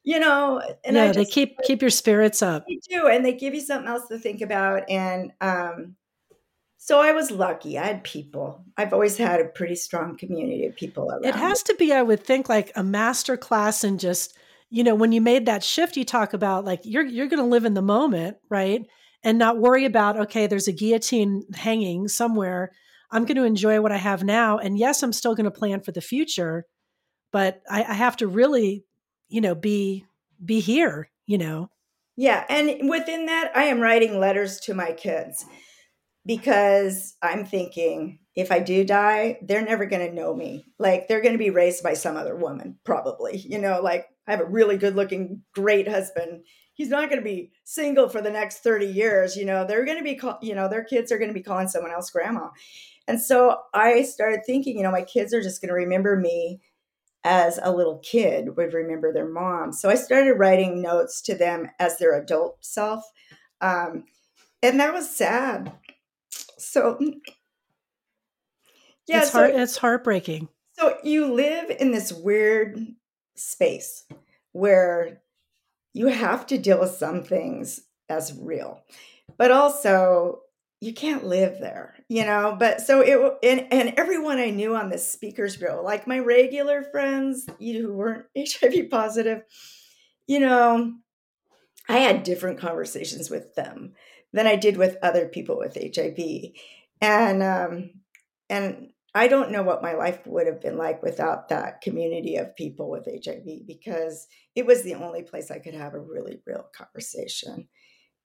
you 0.02 0.20
know, 0.20 0.62
and 0.84 0.94
yeah, 0.94 1.06
just, 1.06 1.18
they 1.18 1.24
keep 1.24 1.56
keep 1.64 1.80
your 1.80 1.90
spirits 1.90 2.40
up. 2.40 2.64
They 2.68 2.78
do, 2.88 3.08
and 3.08 3.24
they 3.24 3.32
give 3.32 3.54
you 3.54 3.60
something 3.60 3.88
else 3.88 4.06
to 4.06 4.18
think 4.18 4.40
about. 4.40 4.88
And 4.88 5.32
um, 5.40 5.96
so 6.86 7.00
I 7.00 7.12
was 7.12 7.30
lucky. 7.30 7.78
I 7.78 7.86
had 7.86 8.04
people. 8.04 8.64
I've 8.76 8.92
always 8.92 9.16
had 9.16 9.40
a 9.40 9.44
pretty 9.44 9.74
strong 9.74 10.16
community 10.16 10.66
of 10.66 10.76
people 10.76 11.10
around. 11.10 11.24
It 11.24 11.34
has 11.34 11.62
to 11.64 11.74
be, 11.74 11.92
I 11.92 12.02
would 12.02 12.24
think, 12.24 12.48
like 12.48 12.72
a 12.74 12.82
master 12.82 13.36
class 13.36 13.84
and 13.84 14.00
just, 14.00 14.36
you 14.70 14.82
know, 14.82 14.94
when 14.94 15.12
you 15.12 15.20
made 15.20 15.46
that 15.46 15.62
shift, 15.62 15.96
you 15.96 16.04
talk 16.04 16.32
about 16.32 16.64
like 16.64 16.80
you're 16.84 17.04
you're 17.04 17.28
going 17.28 17.42
to 17.42 17.48
live 17.48 17.64
in 17.64 17.74
the 17.74 17.82
moment, 17.82 18.38
right? 18.48 18.86
and 19.26 19.38
not 19.38 19.58
worry 19.58 19.84
about, 19.84 20.16
okay, 20.16 20.46
there's 20.46 20.68
a 20.68 20.72
guillotine 20.72 21.44
hanging 21.52 22.06
somewhere. 22.06 22.70
I'm 23.10 23.24
going 23.24 23.36
to 23.36 23.42
enjoy 23.42 23.80
what 23.80 23.90
I 23.90 23.96
have 23.96 24.22
now. 24.22 24.58
And 24.58 24.78
yes, 24.78 25.02
I'm 25.02 25.12
still 25.12 25.34
going 25.34 25.44
to 25.44 25.50
plan 25.50 25.80
for 25.80 25.90
the 25.90 26.00
future, 26.00 26.64
but 27.32 27.60
I, 27.68 27.82
I 27.82 27.94
have 27.94 28.16
to 28.18 28.28
really, 28.28 28.84
you 29.28 29.40
know, 29.40 29.56
be 29.56 30.06
be 30.44 30.60
here, 30.60 31.10
you 31.26 31.38
know. 31.38 31.70
Yeah. 32.16 32.44
And 32.48 32.88
within 32.88 33.26
that, 33.26 33.50
I 33.54 33.64
am 33.64 33.80
writing 33.80 34.20
letters 34.20 34.60
to 34.60 34.74
my 34.74 34.92
kids 34.92 35.44
because 36.26 37.14
I'm 37.22 37.46
thinking 37.46 38.18
if 38.34 38.50
I 38.50 38.58
do 38.58 38.84
die, 38.84 39.38
they're 39.42 39.64
never 39.64 39.86
going 39.86 40.06
to 40.06 40.14
know 40.14 40.34
me. 40.34 40.66
Like 40.78 41.06
they're 41.06 41.22
going 41.22 41.34
to 41.34 41.38
be 41.38 41.50
raised 41.50 41.82
by 41.82 41.94
some 41.94 42.16
other 42.16 42.36
woman, 42.36 42.78
probably. 42.84 43.38
You 43.38 43.58
know, 43.58 43.80
like 43.80 44.08
I 44.26 44.32
have 44.32 44.40
a 44.40 44.46
really 44.46 44.76
good 44.76 44.96
looking, 44.96 45.42
great 45.54 45.88
husband. 45.88 46.44
He's 46.74 46.90
not 46.90 47.08
going 47.08 47.20
to 47.20 47.24
be 47.24 47.52
single 47.64 48.08
for 48.08 48.20
the 48.20 48.30
next 48.30 48.58
30 48.58 48.86
years. 48.86 49.36
You 49.36 49.46
know, 49.46 49.64
they're 49.64 49.86
going 49.86 49.98
to 49.98 50.04
be, 50.04 50.16
call, 50.16 50.38
you 50.42 50.54
know, 50.54 50.68
their 50.68 50.84
kids 50.84 51.10
are 51.10 51.18
going 51.18 51.30
to 51.30 51.34
be 51.34 51.42
calling 51.42 51.68
someone 51.68 51.92
else 51.92 52.10
grandma. 52.10 52.48
And 53.08 53.22
so 53.22 53.58
I 53.72 54.02
started 54.02 54.40
thinking, 54.44 54.76
you 54.76 54.82
know, 54.82 54.90
my 54.90 55.04
kids 55.04 55.32
are 55.32 55.42
just 55.42 55.62
going 55.62 55.68
to 55.68 55.74
remember 55.74 56.16
me 56.16 56.60
as 57.24 57.58
a 57.62 57.74
little 57.74 57.98
kid 57.98 58.56
would 58.56 58.74
remember 58.74 59.12
their 59.12 59.28
mom. 59.28 59.72
So 59.72 59.88
I 59.88 59.94
started 59.94 60.34
writing 60.34 60.82
notes 60.82 61.22
to 61.22 61.34
them 61.34 61.70
as 61.78 61.98
their 61.98 62.20
adult 62.20 62.58
self. 62.64 63.04
Um, 63.60 64.04
and 64.62 64.78
that 64.80 64.92
was 64.92 65.08
sad 65.08 65.72
so 66.58 66.96
mm, 67.00 67.14
yeah, 69.06 69.20
it's, 69.20 69.32
so, 69.32 69.38
heart, 69.38 69.50
it's 69.54 69.76
heartbreaking. 69.76 70.48
So 70.72 70.96
you 71.02 71.32
live 71.32 71.70
in 71.70 71.92
this 71.92 72.12
weird 72.12 72.78
space 73.34 74.04
where 74.52 75.22
you 75.92 76.08
have 76.08 76.46
to 76.48 76.58
deal 76.58 76.80
with 76.80 76.90
some 76.90 77.22
things 77.22 77.80
as 78.08 78.38
real, 78.38 78.82
but 79.38 79.50
also 79.50 80.40
you 80.80 80.92
can't 80.92 81.24
live 81.24 81.58
there, 81.60 81.94
you 82.08 82.24
know. 82.24 82.56
But 82.58 82.80
so 82.80 83.00
it 83.00 83.38
and 83.42 83.72
and 83.72 83.94
everyone 83.96 84.38
I 84.38 84.50
knew 84.50 84.76
on 84.76 84.90
this 84.90 85.10
speakers 85.10 85.56
bureau, 85.56 85.82
like 85.82 86.06
my 86.06 86.18
regular 86.18 86.82
friends, 86.82 87.46
you 87.58 87.80
who 87.82 87.94
weren't 87.94 88.26
HIV 88.36 88.90
positive, 88.90 89.42
you 90.26 90.40
know, 90.40 90.94
I 91.88 91.98
had 91.98 92.24
different 92.24 92.58
conversations 92.58 93.30
with 93.30 93.54
them 93.54 93.94
than 94.36 94.46
I 94.46 94.54
did 94.54 94.76
with 94.76 94.98
other 95.02 95.26
people 95.26 95.58
with 95.58 95.78
HIV. 95.82 96.18
And 97.00 97.42
um, 97.42 97.90
and 98.50 98.90
I 99.14 99.28
don't 99.28 99.50
know 99.50 99.62
what 99.62 99.82
my 99.82 99.94
life 99.94 100.26
would 100.26 100.46
have 100.46 100.60
been 100.60 100.76
like 100.76 101.02
without 101.02 101.48
that 101.48 101.80
community 101.80 102.36
of 102.36 102.54
people 102.54 102.90
with 102.90 103.06
HIV 103.06 103.66
because 103.66 104.28
it 104.54 104.66
was 104.66 104.82
the 104.82 104.94
only 104.94 105.22
place 105.22 105.50
I 105.50 105.58
could 105.58 105.72
have 105.72 105.94
a 105.94 105.98
really 105.98 106.38
real 106.46 106.66
conversation. 106.76 107.68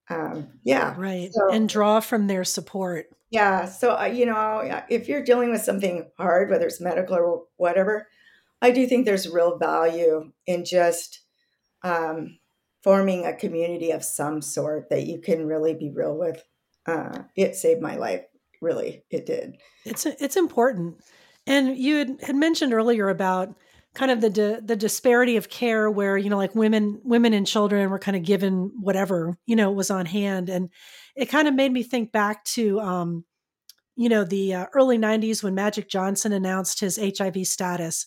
Um, 0.09 0.49
yeah, 0.65 0.93
right, 0.97 1.31
so, 1.31 1.49
and 1.49 1.69
draw 1.69 2.01
from 2.01 2.27
their 2.27 2.43
support. 2.43 3.05
Yeah, 3.29 3.65
so 3.65 3.97
uh, 3.97 4.05
you 4.05 4.25
know, 4.25 4.83
if 4.89 5.07
you're 5.07 5.23
dealing 5.23 5.51
with 5.51 5.61
something 5.61 6.11
hard, 6.17 6.49
whether 6.49 6.65
it's 6.65 6.81
medical 6.81 7.15
or 7.15 7.43
whatever, 7.55 8.09
I 8.61 8.71
do 8.71 8.85
think 8.85 9.05
there's 9.05 9.29
real 9.29 9.57
value 9.57 10.33
in 10.45 10.65
just 10.65 11.21
um, 11.83 12.37
forming 12.83 13.25
a 13.25 13.35
community 13.35 13.91
of 13.91 14.03
some 14.03 14.41
sort 14.41 14.89
that 14.89 15.05
you 15.05 15.19
can 15.19 15.45
really 15.45 15.73
be 15.73 15.91
real 15.91 16.17
with. 16.17 16.43
Uh, 16.85 17.23
it 17.35 17.55
saved 17.55 17.81
my 17.81 17.95
life. 17.95 18.21
Really, 18.61 19.03
it 19.09 19.25
did. 19.25 19.57
It's 19.85 20.05
it's 20.05 20.35
important. 20.35 20.97
And 21.47 21.77
you 21.77 21.97
had, 21.97 22.21
had 22.21 22.35
mentioned 22.35 22.73
earlier 22.73 23.09
about 23.09 23.55
kind 23.93 24.11
of 24.11 24.21
the 24.21 24.29
di- 24.29 24.59
the 24.63 24.75
disparity 24.75 25.35
of 25.37 25.49
care, 25.49 25.89
where 25.89 26.17
you 26.17 26.29
know, 26.29 26.37
like 26.37 26.55
women 26.55 27.01
women 27.03 27.33
and 27.33 27.47
children 27.47 27.89
were 27.89 27.99
kind 27.99 28.15
of 28.15 28.23
given 28.23 28.71
whatever 28.79 29.37
you 29.45 29.55
know 29.55 29.71
was 29.71 29.89
on 29.89 30.05
hand, 30.05 30.49
and 30.49 30.69
it 31.15 31.25
kind 31.25 31.47
of 31.47 31.55
made 31.55 31.71
me 31.71 31.83
think 31.83 32.11
back 32.11 32.43
to. 32.45 32.79
Um, 32.79 33.25
you 33.97 34.07
know 34.07 34.23
the 34.23 34.53
uh, 34.53 34.65
early 34.73 34.97
90s 34.97 35.43
when 35.43 35.53
magic 35.53 35.89
johnson 35.89 36.31
announced 36.31 36.79
his 36.79 36.97
hiv 36.97 37.45
status 37.45 38.05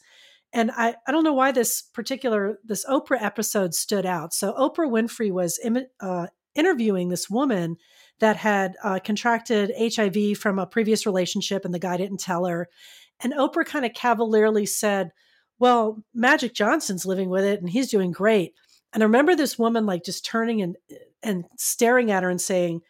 and 0.54 0.70
I, 0.70 0.94
I 1.06 1.12
don't 1.12 1.24
know 1.24 1.34
why 1.34 1.50
this 1.50 1.82
particular 1.82 2.58
this 2.64 2.86
Oprah 2.86 3.20
episode 3.20 3.74
stood 3.74 4.06
out. 4.06 4.32
So 4.32 4.52
Oprah 4.54 4.88
Winfrey 4.88 5.32
was 5.32 5.58
Im- 5.62 5.88
uh, 6.00 6.28
interviewing 6.54 7.08
this 7.08 7.28
woman 7.28 7.76
that 8.20 8.36
had 8.36 8.76
uh, 8.82 9.00
contracted 9.04 9.72
HIV 9.76 10.38
from 10.38 10.60
a 10.60 10.66
previous 10.66 11.04
relationship, 11.04 11.64
and 11.64 11.74
the 11.74 11.80
guy 11.80 11.96
didn't 11.96 12.20
tell 12.20 12.46
her. 12.46 12.68
And 13.20 13.34
Oprah 13.34 13.66
kind 13.66 13.84
of 13.84 13.94
cavalierly 13.94 14.64
said, 14.64 15.10
"Well, 15.58 16.04
Magic 16.14 16.54
Johnson's 16.54 17.04
living 17.04 17.28
with 17.28 17.44
it, 17.44 17.60
and 17.60 17.68
he's 17.68 17.90
doing 17.90 18.12
great." 18.12 18.52
And 18.92 19.02
I 19.02 19.06
remember 19.06 19.34
this 19.34 19.58
woman 19.58 19.86
like 19.86 20.04
just 20.04 20.24
turning 20.24 20.62
and 20.62 20.76
and 21.20 21.46
staring 21.58 22.12
at 22.12 22.22
her 22.22 22.30
and 22.30 22.40
saying, 22.40 22.82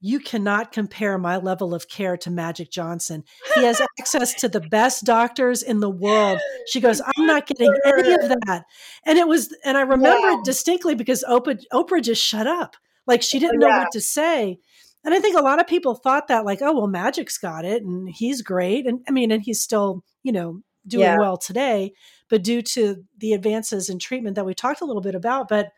you 0.00 0.20
cannot 0.20 0.72
compare 0.72 1.18
my 1.18 1.36
level 1.36 1.74
of 1.74 1.88
care 1.88 2.16
to 2.16 2.30
Magic 2.30 2.70
Johnson. 2.70 3.24
He 3.54 3.64
has 3.64 3.80
access 4.00 4.34
to 4.34 4.48
the 4.48 4.60
best 4.60 5.04
doctors 5.04 5.62
in 5.62 5.80
the 5.80 5.90
world. 5.90 6.40
She 6.66 6.80
goes, 6.80 7.00
I'm 7.00 7.26
not 7.26 7.46
getting 7.46 7.72
any 7.84 8.12
of 8.12 8.20
that. 8.20 8.64
And 9.04 9.18
it 9.18 9.26
was, 9.26 9.54
and 9.64 9.76
I 9.76 9.82
remember 9.82 10.28
yeah. 10.28 10.38
it 10.38 10.44
distinctly 10.44 10.94
because 10.94 11.24
Oprah, 11.28 11.60
Oprah 11.72 12.02
just 12.02 12.24
shut 12.24 12.46
up. 12.46 12.76
Like 13.06 13.22
she 13.22 13.38
didn't 13.38 13.58
know 13.58 13.68
yeah. 13.68 13.80
what 13.80 13.92
to 13.92 14.00
say. 14.00 14.58
And 15.04 15.14
I 15.14 15.20
think 15.20 15.36
a 15.36 15.42
lot 15.42 15.60
of 15.60 15.66
people 15.66 15.94
thought 15.94 16.28
that, 16.28 16.44
like, 16.44 16.60
oh, 16.60 16.72
well, 16.72 16.86
Magic's 16.86 17.38
got 17.38 17.64
it 17.64 17.82
and 17.82 18.08
he's 18.08 18.42
great. 18.42 18.86
And 18.86 19.00
I 19.08 19.12
mean, 19.12 19.30
and 19.30 19.42
he's 19.42 19.62
still, 19.62 20.04
you 20.22 20.32
know, 20.32 20.60
doing 20.86 21.04
yeah. 21.04 21.18
well 21.18 21.36
today, 21.36 21.92
but 22.28 22.42
due 22.42 22.62
to 22.62 23.04
the 23.18 23.32
advances 23.32 23.88
in 23.88 23.98
treatment 23.98 24.36
that 24.36 24.44
we 24.46 24.54
talked 24.54 24.80
a 24.80 24.84
little 24.84 25.02
bit 25.02 25.14
about. 25.14 25.48
But 25.48 25.70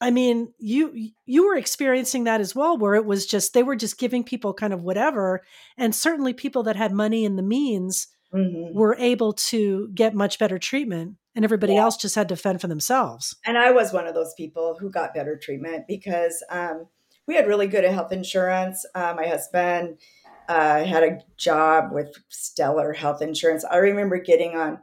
I 0.00 0.10
mean, 0.10 0.52
you 0.58 1.10
you 1.24 1.46
were 1.46 1.56
experiencing 1.56 2.24
that 2.24 2.40
as 2.40 2.54
well, 2.54 2.76
where 2.76 2.94
it 2.94 3.06
was 3.06 3.26
just 3.26 3.54
they 3.54 3.62
were 3.62 3.76
just 3.76 3.98
giving 3.98 4.24
people 4.24 4.52
kind 4.52 4.72
of 4.72 4.82
whatever, 4.82 5.42
and 5.78 5.94
certainly 5.94 6.32
people 6.32 6.62
that 6.64 6.76
had 6.76 6.92
money 6.92 7.24
and 7.24 7.38
the 7.38 7.42
means 7.42 8.08
mm-hmm. 8.34 8.76
were 8.76 8.96
able 8.98 9.32
to 9.32 9.88
get 9.94 10.14
much 10.14 10.38
better 10.38 10.58
treatment, 10.58 11.16
and 11.34 11.44
everybody 11.44 11.74
yeah. 11.74 11.82
else 11.82 11.96
just 11.96 12.14
had 12.14 12.28
to 12.28 12.36
fend 12.36 12.60
for 12.60 12.66
themselves. 12.66 13.36
And 13.46 13.56
I 13.56 13.70
was 13.70 13.92
one 13.92 14.06
of 14.06 14.14
those 14.14 14.34
people 14.36 14.76
who 14.78 14.90
got 14.90 15.14
better 15.14 15.36
treatment 15.36 15.86
because 15.88 16.44
um, 16.50 16.86
we 17.26 17.34
had 17.34 17.46
really 17.46 17.66
good 17.66 17.84
health 17.84 18.12
insurance. 18.12 18.84
Uh, 18.94 19.14
my 19.16 19.26
husband 19.26 19.98
uh, 20.48 20.84
had 20.84 21.02
a 21.02 21.18
job 21.38 21.90
with 21.90 22.14
stellar 22.28 22.92
health 22.92 23.22
insurance. 23.22 23.64
I 23.64 23.78
remember 23.78 24.18
getting 24.18 24.56
on 24.56 24.78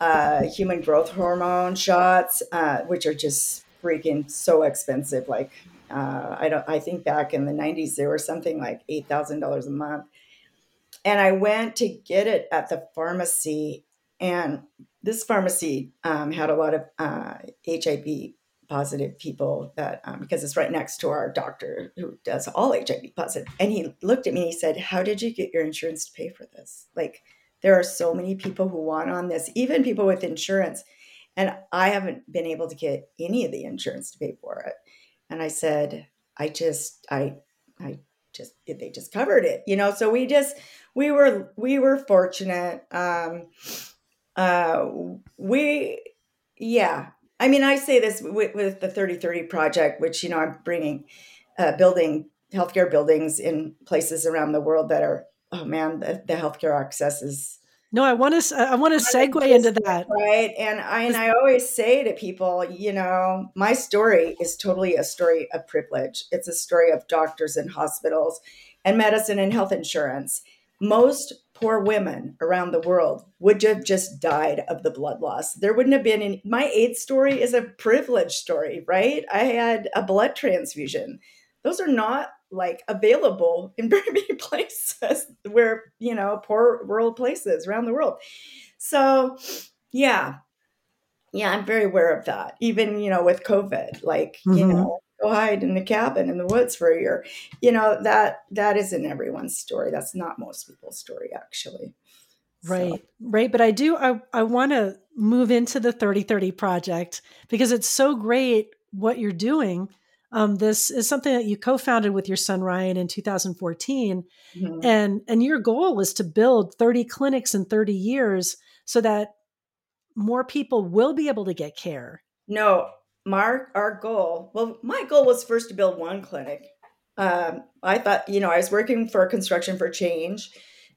uh, 0.00 0.42
human 0.44 0.80
growth 0.80 1.10
hormone 1.10 1.74
shots, 1.74 2.42
uh, 2.52 2.78
which 2.82 3.06
are 3.06 3.14
just 3.14 3.64
freaking 3.82 4.30
so 4.30 4.62
expensive. 4.62 5.28
Like 5.28 5.50
uh, 5.90 6.36
I 6.38 6.48
don't. 6.48 6.64
I 6.68 6.78
think 6.78 7.04
back 7.04 7.32
in 7.32 7.46
the 7.46 7.52
'90s 7.52 7.96
they 7.96 8.06
were 8.06 8.18
something 8.18 8.58
like 8.58 8.82
eight 8.88 9.08
thousand 9.08 9.40
dollars 9.40 9.66
a 9.66 9.70
month, 9.70 10.06
and 11.04 11.20
I 11.20 11.32
went 11.32 11.76
to 11.76 11.88
get 11.88 12.26
it 12.26 12.48
at 12.52 12.68
the 12.68 12.88
pharmacy, 12.94 13.84
and 14.20 14.62
this 15.02 15.24
pharmacy 15.24 15.92
um, 16.04 16.32
had 16.32 16.50
a 16.50 16.56
lot 16.56 16.74
of 16.74 16.82
uh, 16.98 17.34
HIV 17.66 18.32
positive 18.68 19.18
people 19.18 19.72
that 19.76 20.02
um, 20.04 20.20
because 20.20 20.44
it's 20.44 20.56
right 20.56 20.70
next 20.70 20.98
to 20.98 21.08
our 21.08 21.32
doctor 21.32 21.92
who 21.96 22.18
does 22.24 22.48
all 22.48 22.72
HIV 22.72 23.14
positive, 23.16 23.52
and 23.58 23.72
he 23.72 23.94
looked 24.02 24.26
at 24.26 24.34
me 24.34 24.42
and 24.42 24.52
he 24.52 24.58
said, 24.58 24.76
"How 24.76 25.02
did 25.02 25.22
you 25.22 25.32
get 25.32 25.52
your 25.54 25.64
insurance 25.64 26.04
to 26.06 26.12
pay 26.12 26.28
for 26.28 26.46
this?" 26.54 26.86
Like 26.94 27.22
there 27.62 27.74
are 27.74 27.82
so 27.82 28.14
many 28.14 28.34
people 28.34 28.68
who 28.68 28.82
want 28.82 29.10
on 29.10 29.28
this, 29.28 29.50
even 29.54 29.82
people 29.82 30.06
with 30.06 30.22
insurance 30.22 30.84
and 31.38 31.54
I 31.70 31.90
haven't 31.90 32.30
been 32.30 32.46
able 32.46 32.68
to 32.68 32.74
get 32.74 33.10
any 33.20 33.44
of 33.44 33.52
the 33.52 33.62
insurance 33.62 34.10
to 34.10 34.18
pay 34.18 34.36
for 34.40 34.58
it. 34.66 34.74
And 35.30 35.40
I 35.40 35.46
said, 35.46 36.08
I 36.36 36.48
just, 36.48 37.06
I, 37.12 37.36
I 37.78 38.00
just, 38.34 38.54
they 38.66 38.90
just 38.92 39.12
covered 39.12 39.44
it, 39.44 39.62
you 39.64 39.76
know? 39.76 39.92
So 39.92 40.10
we 40.10 40.26
just, 40.26 40.56
we 40.96 41.12
were, 41.12 41.52
we 41.56 41.78
were 41.78 41.96
fortunate. 41.96 42.84
Um, 42.90 43.46
uh, 44.34 44.88
we, 45.36 46.02
yeah. 46.58 47.10
I 47.38 47.46
mean, 47.46 47.62
I 47.62 47.76
say 47.76 48.00
this 48.00 48.20
with, 48.20 48.56
with 48.56 48.80
the 48.80 48.88
3030 48.88 49.44
project, 49.44 50.00
which, 50.00 50.24
you 50.24 50.30
know, 50.30 50.38
I'm 50.38 50.58
bringing, 50.64 51.04
uh, 51.56 51.76
building 51.76 52.30
healthcare 52.52 52.90
buildings 52.90 53.38
in 53.38 53.76
places 53.86 54.26
around 54.26 54.50
the 54.50 54.60
world 54.60 54.88
that 54.88 55.04
are, 55.04 55.26
oh 55.52 55.64
man, 55.64 56.00
the, 56.00 56.20
the 56.26 56.34
healthcare 56.34 56.78
access 56.78 57.22
is, 57.22 57.57
no, 57.90 58.04
I 58.04 58.12
want 58.12 58.40
to. 58.40 58.56
I 58.56 58.74
want 58.74 58.98
to 58.98 59.04
segue 59.04 59.48
into 59.48 59.72
that. 59.84 60.06
Right, 60.10 60.52
and 60.58 60.80
I 60.80 61.04
and 61.04 61.16
I 61.16 61.30
always 61.30 61.68
say 61.68 62.04
to 62.04 62.12
people, 62.12 62.64
you 62.64 62.92
know, 62.92 63.50
my 63.54 63.72
story 63.72 64.36
is 64.40 64.56
totally 64.56 64.96
a 64.96 65.04
story 65.04 65.50
of 65.52 65.66
privilege. 65.66 66.24
It's 66.30 66.48
a 66.48 66.52
story 66.52 66.90
of 66.90 67.08
doctors 67.08 67.56
and 67.56 67.70
hospitals, 67.70 68.40
and 68.84 68.98
medicine 68.98 69.38
and 69.38 69.52
health 69.52 69.72
insurance. 69.72 70.42
Most 70.80 71.32
poor 71.54 71.80
women 71.80 72.36
around 72.40 72.70
the 72.70 72.80
world 72.80 73.24
would 73.40 73.62
have 73.62 73.82
just 73.84 74.20
died 74.20 74.62
of 74.68 74.82
the 74.82 74.90
blood 74.90 75.20
loss. 75.20 75.54
There 75.54 75.72
wouldn't 75.72 75.94
have 75.94 76.04
been 76.04 76.22
any. 76.22 76.42
My 76.44 76.64
AIDS 76.64 77.00
story 77.00 77.40
is 77.40 77.54
a 77.54 77.62
privilege 77.62 78.32
story, 78.32 78.84
right? 78.86 79.24
I 79.32 79.44
had 79.44 79.88
a 79.96 80.02
blood 80.02 80.36
transfusion. 80.36 81.20
Those 81.64 81.80
are 81.80 81.88
not 81.88 82.28
like 82.50 82.82
available 82.88 83.74
in 83.76 83.88
very 83.88 84.06
many 84.12 84.34
places 84.34 85.26
where 85.50 85.92
you 85.98 86.14
know 86.14 86.40
poor 86.42 86.80
rural 86.84 87.12
places 87.12 87.66
around 87.66 87.84
the 87.84 87.92
world 87.92 88.14
so 88.78 89.36
yeah 89.92 90.36
yeah 91.32 91.50
i'm 91.50 91.64
very 91.64 91.84
aware 91.84 92.16
of 92.16 92.24
that 92.24 92.54
even 92.60 93.00
you 93.00 93.10
know 93.10 93.22
with 93.22 93.44
covid 93.44 94.02
like 94.02 94.38
mm-hmm. 94.46 94.58
you 94.58 94.66
know 94.66 95.00
go 95.20 95.30
hide 95.30 95.62
in 95.62 95.74
the 95.74 95.82
cabin 95.82 96.28
in 96.28 96.38
the 96.38 96.46
woods 96.46 96.76
for 96.76 96.90
a 96.90 97.00
year. 97.00 97.24
You 97.60 97.72
know, 97.72 97.98
that 98.02 98.42
that 98.52 98.76
isn't 98.76 99.06
everyone's 99.06 99.56
story. 99.56 99.90
That's 99.90 100.14
not 100.14 100.38
most 100.38 100.68
people's 100.68 100.98
story 100.98 101.30
actually. 101.34 101.94
Right. 102.64 102.92
So. 102.92 103.00
Right. 103.20 103.50
But 103.50 103.60
I 103.60 103.70
do 103.70 103.96
I, 103.96 104.20
I 104.32 104.42
want 104.44 104.72
to 104.72 104.96
move 105.16 105.50
into 105.50 105.80
the 105.80 105.92
3030 105.92 106.52
project 106.52 107.22
because 107.48 107.72
it's 107.72 107.88
so 107.88 108.14
great 108.14 108.70
what 108.92 109.18
you're 109.18 109.32
doing. 109.32 109.88
Um, 110.30 110.56
this 110.56 110.90
is 110.90 111.08
something 111.08 111.32
that 111.32 111.46
you 111.46 111.56
co-founded 111.56 112.12
with 112.12 112.28
your 112.28 112.36
son 112.36 112.60
Ryan 112.60 112.96
in 112.96 113.08
2014. 113.08 114.24
Mm-hmm. 114.56 114.80
And 114.84 115.20
and 115.26 115.42
your 115.42 115.58
goal 115.58 116.00
is 116.00 116.12
to 116.14 116.24
build 116.24 116.74
30 116.78 117.04
clinics 117.04 117.54
in 117.54 117.64
30 117.64 117.94
years 117.94 118.56
so 118.84 119.00
that 119.00 119.30
more 120.14 120.44
people 120.44 120.84
will 120.84 121.14
be 121.14 121.28
able 121.28 121.44
to 121.46 121.54
get 121.54 121.76
care. 121.76 122.22
No, 122.46 122.88
Mark, 123.24 123.70
our 123.74 123.98
goal, 124.00 124.50
well, 124.54 124.78
my 124.82 125.04
goal 125.08 125.24
was 125.24 125.44
first 125.44 125.68
to 125.68 125.74
build 125.74 125.98
one 125.98 126.22
clinic. 126.22 126.66
Um, 127.16 127.64
I 127.82 127.98
thought, 127.98 128.28
you 128.28 128.40
know, 128.40 128.50
I 128.50 128.56
was 128.56 128.70
working 128.70 129.08
for 129.08 129.26
Construction 129.26 129.76
for 129.76 129.90
Change, 129.90 130.50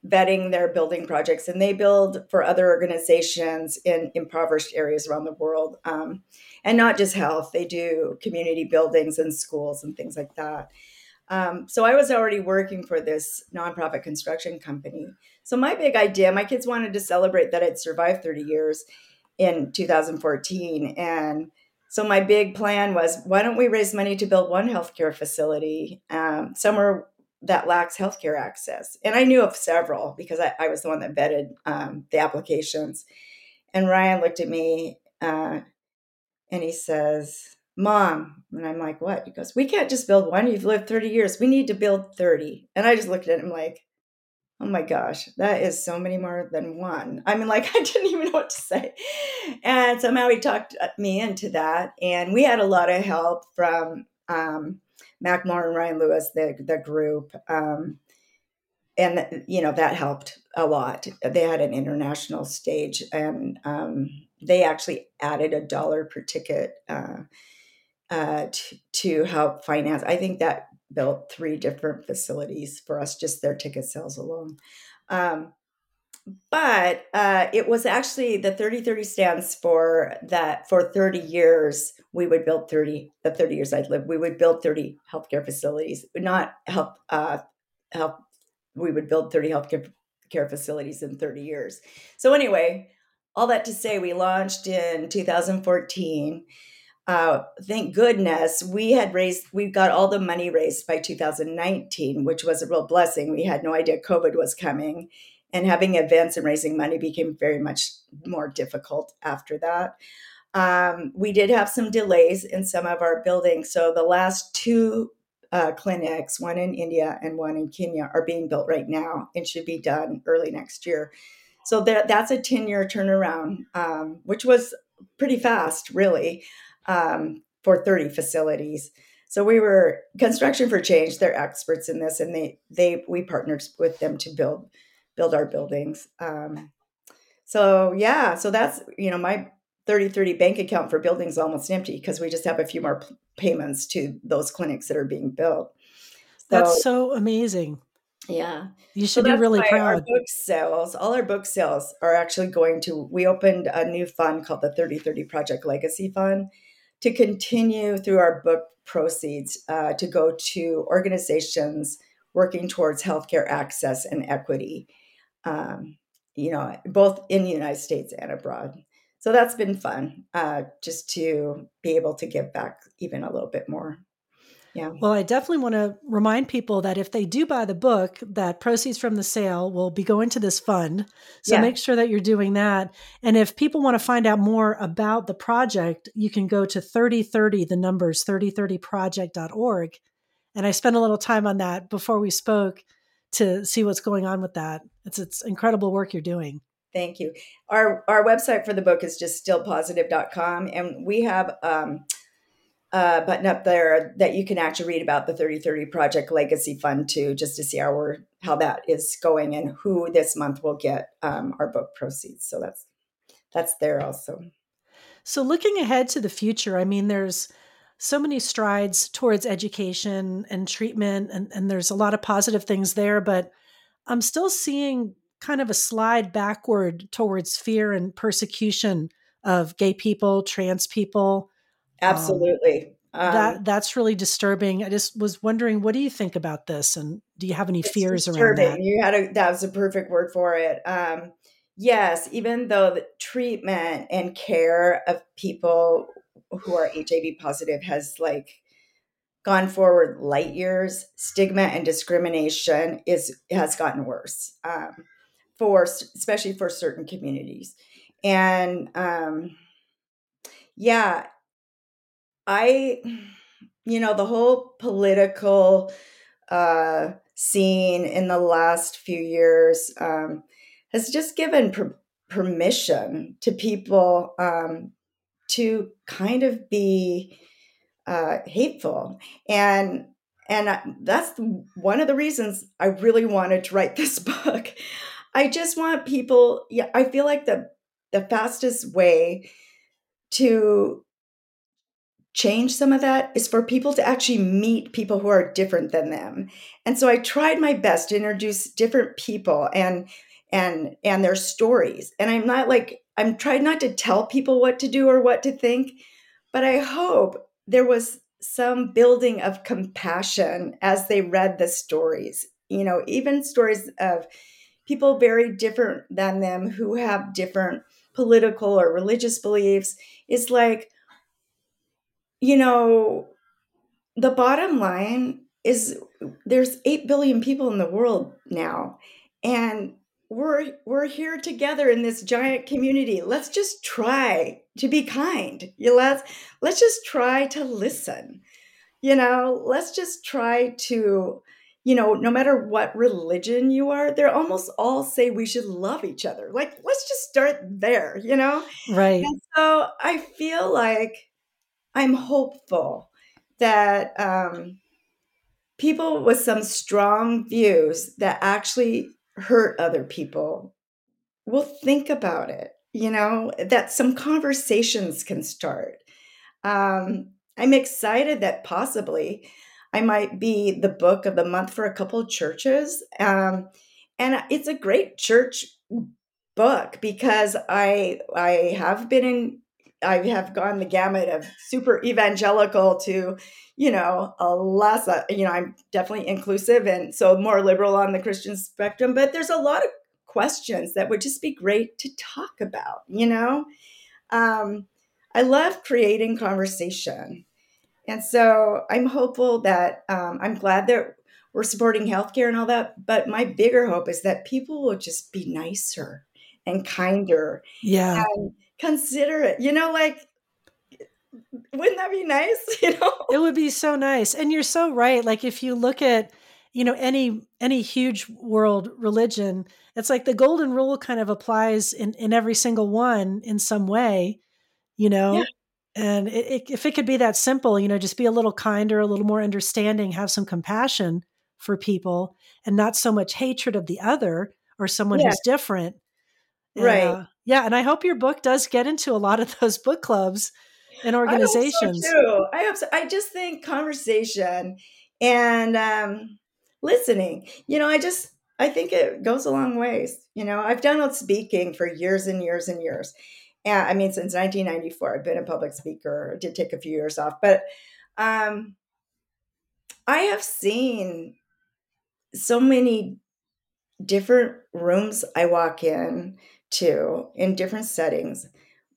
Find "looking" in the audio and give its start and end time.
215.42-215.78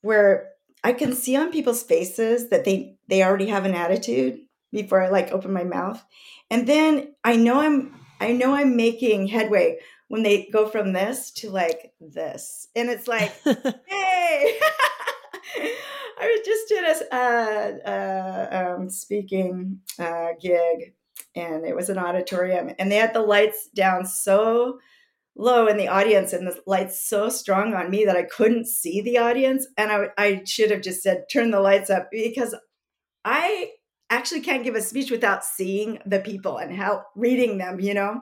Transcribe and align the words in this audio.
where 0.01 0.51
I 0.83 0.93
can 0.93 1.15
see 1.15 1.37
on 1.37 1.51
people's 1.51 1.83
faces 1.83 2.51
that 2.51 2.65
they 2.65 2.97
they 3.09 3.23
already 3.23 3.47
have 3.47 3.65
an 3.65 3.75
attitude 3.75 4.41
before 4.71 5.03
I 5.03 5.09
like 5.09 5.33
open 5.33 5.53
my 5.53 5.65
mouth. 5.65 6.05
And 6.51 6.67
then 6.67 7.15
I 7.25 7.37
know 7.37 7.61
I'm 7.61 7.99
I 8.21 8.33
know 8.33 8.55
I'm 8.55 8.77
making 8.77 9.29
headway 9.29 9.79
when 10.09 10.23
they 10.23 10.49
go 10.53 10.69
from 10.69 10.93
this 10.93 11.31
to 11.33 11.51
like 11.51 11.93
this. 12.01 12.69
And 12.77 12.91
it's 12.91 13.09
like, 13.09 13.33
hey, 13.45 14.59
I 16.19 16.27
was 16.27 16.41
just 16.45 16.69
did 16.69 16.85
a 16.85 17.15
uh, 17.15 17.91
uh, 17.91 18.77
um, 18.77 18.91
speaking 18.91 19.81
uh, 19.99 20.29
gig 20.41 20.95
and 21.35 21.65
it 21.65 21.75
was 21.75 21.89
an 21.89 21.99
auditorium 21.99 22.71
and 22.79 22.91
they 22.91 22.97
had 22.97 23.15
the 23.15 23.21
lights 23.21 23.69
down 23.75 24.07
so 24.07 24.79
low 25.37 25.67
in 25.67 25.77
the 25.77 25.89
audience 25.89 26.33
and 26.33 26.47
the 26.47 26.57
lights 26.67 27.09
so 27.09 27.29
strong 27.29 27.75
on 27.75 27.91
me 27.91 28.05
that 28.05 28.17
I 28.17 28.23
couldn't 28.23 28.69
see 28.69 29.01
the 29.01 29.19
audience. 29.19 29.67
And 29.77 29.91
I, 29.91 30.09
I 30.17 30.43
should 30.47 30.71
have 30.71 30.83
just 30.83 31.03
said, 31.03 31.25
turn 31.33 31.51
the 31.51 31.61
lights 31.61 31.91
up 31.91 32.09
because 32.13 32.55
I 33.25 33.71
actually 34.11 34.43
can't 34.43 34.63
give 34.63 34.77
a 34.77 34.83
speech 34.83 35.11
without 35.11 35.45
seeing 35.45 35.99
the 36.07 36.21
people 36.21 36.59
and 36.59 36.75
how 36.75 37.05
reading 37.17 37.59
them, 37.59 37.81
you 37.81 37.95
know? 37.95 38.21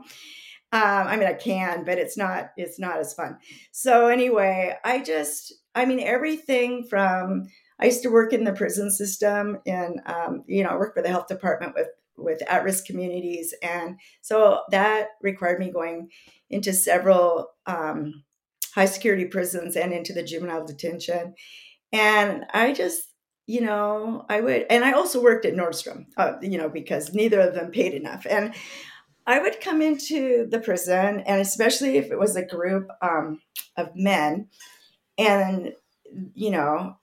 Um, 0.74 1.06
I 1.06 1.16
mean, 1.16 1.28
I 1.28 1.34
can, 1.34 1.84
but 1.84 1.98
it's 1.98 2.16
not, 2.16 2.52
it's 2.56 2.78
not 2.78 2.98
as 2.98 3.12
fun. 3.12 3.36
So 3.72 4.06
anyway, 4.06 4.74
I 4.82 5.02
just, 5.02 5.52
I 5.74 5.84
mean, 5.84 6.00
everything 6.00 6.86
from, 6.88 7.44
I 7.78 7.86
used 7.86 8.02
to 8.04 8.10
work 8.10 8.32
in 8.32 8.44
the 8.44 8.54
prison 8.54 8.90
system 8.90 9.58
and, 9.66 10.00
um, 10.06 10.44
you 10.46 10.62
know, 10.62 10.70
I 10.70 10.76
work 10.76 10.94
for 10.94 11.02
the 11.02 11.10
health 11.10 11.26
department 11.26 11.74
with, 11.74 11.88
with 12.16 12.42
at-risk 12.48 12.86
communities. 12.86 13.54
And 13.62 13.96
so 14.20 14.60
that 14.70 15.08
required 15.20 15.58
me 15.58 15.70
going 15.70 16.10
into 16.50 16.72
several 16.72 17.48
um, 17.66 18.24
high 18.74 18.86
security 18.86 19.24
prisons 19.24 19.76
and 19.76 19.92
into 19.92 20.12
the 20.12 20.22
juvenile 20.22 20.64
detention. 20.64 21.34
And 21.92 22.44
I 22.52 22.72
just, 22.72 23.02
you 23.46 23.60
know, 23.60 24.24
I 24.28 24.40
would, 24.40 24.66
and 24.70 24.84
I 24.84 24.92
also 24.92 25.22
worked 25.22 25.44
at 25.44 25.54
Nordstrom, 25.54 26.06
uh, 26.16 26.34
you 26.40 26.58
know, 26.58 26.68
because 26.68 27.12
neither 27.12 27.40
of 27.40 27.54
them 27.54 27.70
paid 27.70 27.92
enough. 27.92 28.26
And 28.28 28.54
I 29.26 29.40
would 29.40 29.60
come 29.60 29.82
into 29.82 30.46
the 30.50 30.58
prison, 30.58 31.20
and 31.20 31.40
especially 31.40 31.96
if 31.96 32.10
it 32.10 32.18
was 32.18 32.34
a 32.34 32.44
group 32.44 32.88
um, 33.00 33.40
of 33.76 33.90
men, 33.94 34.48
and, 35.18 35.72
you 36.34 36.50
know, 36.50 36.96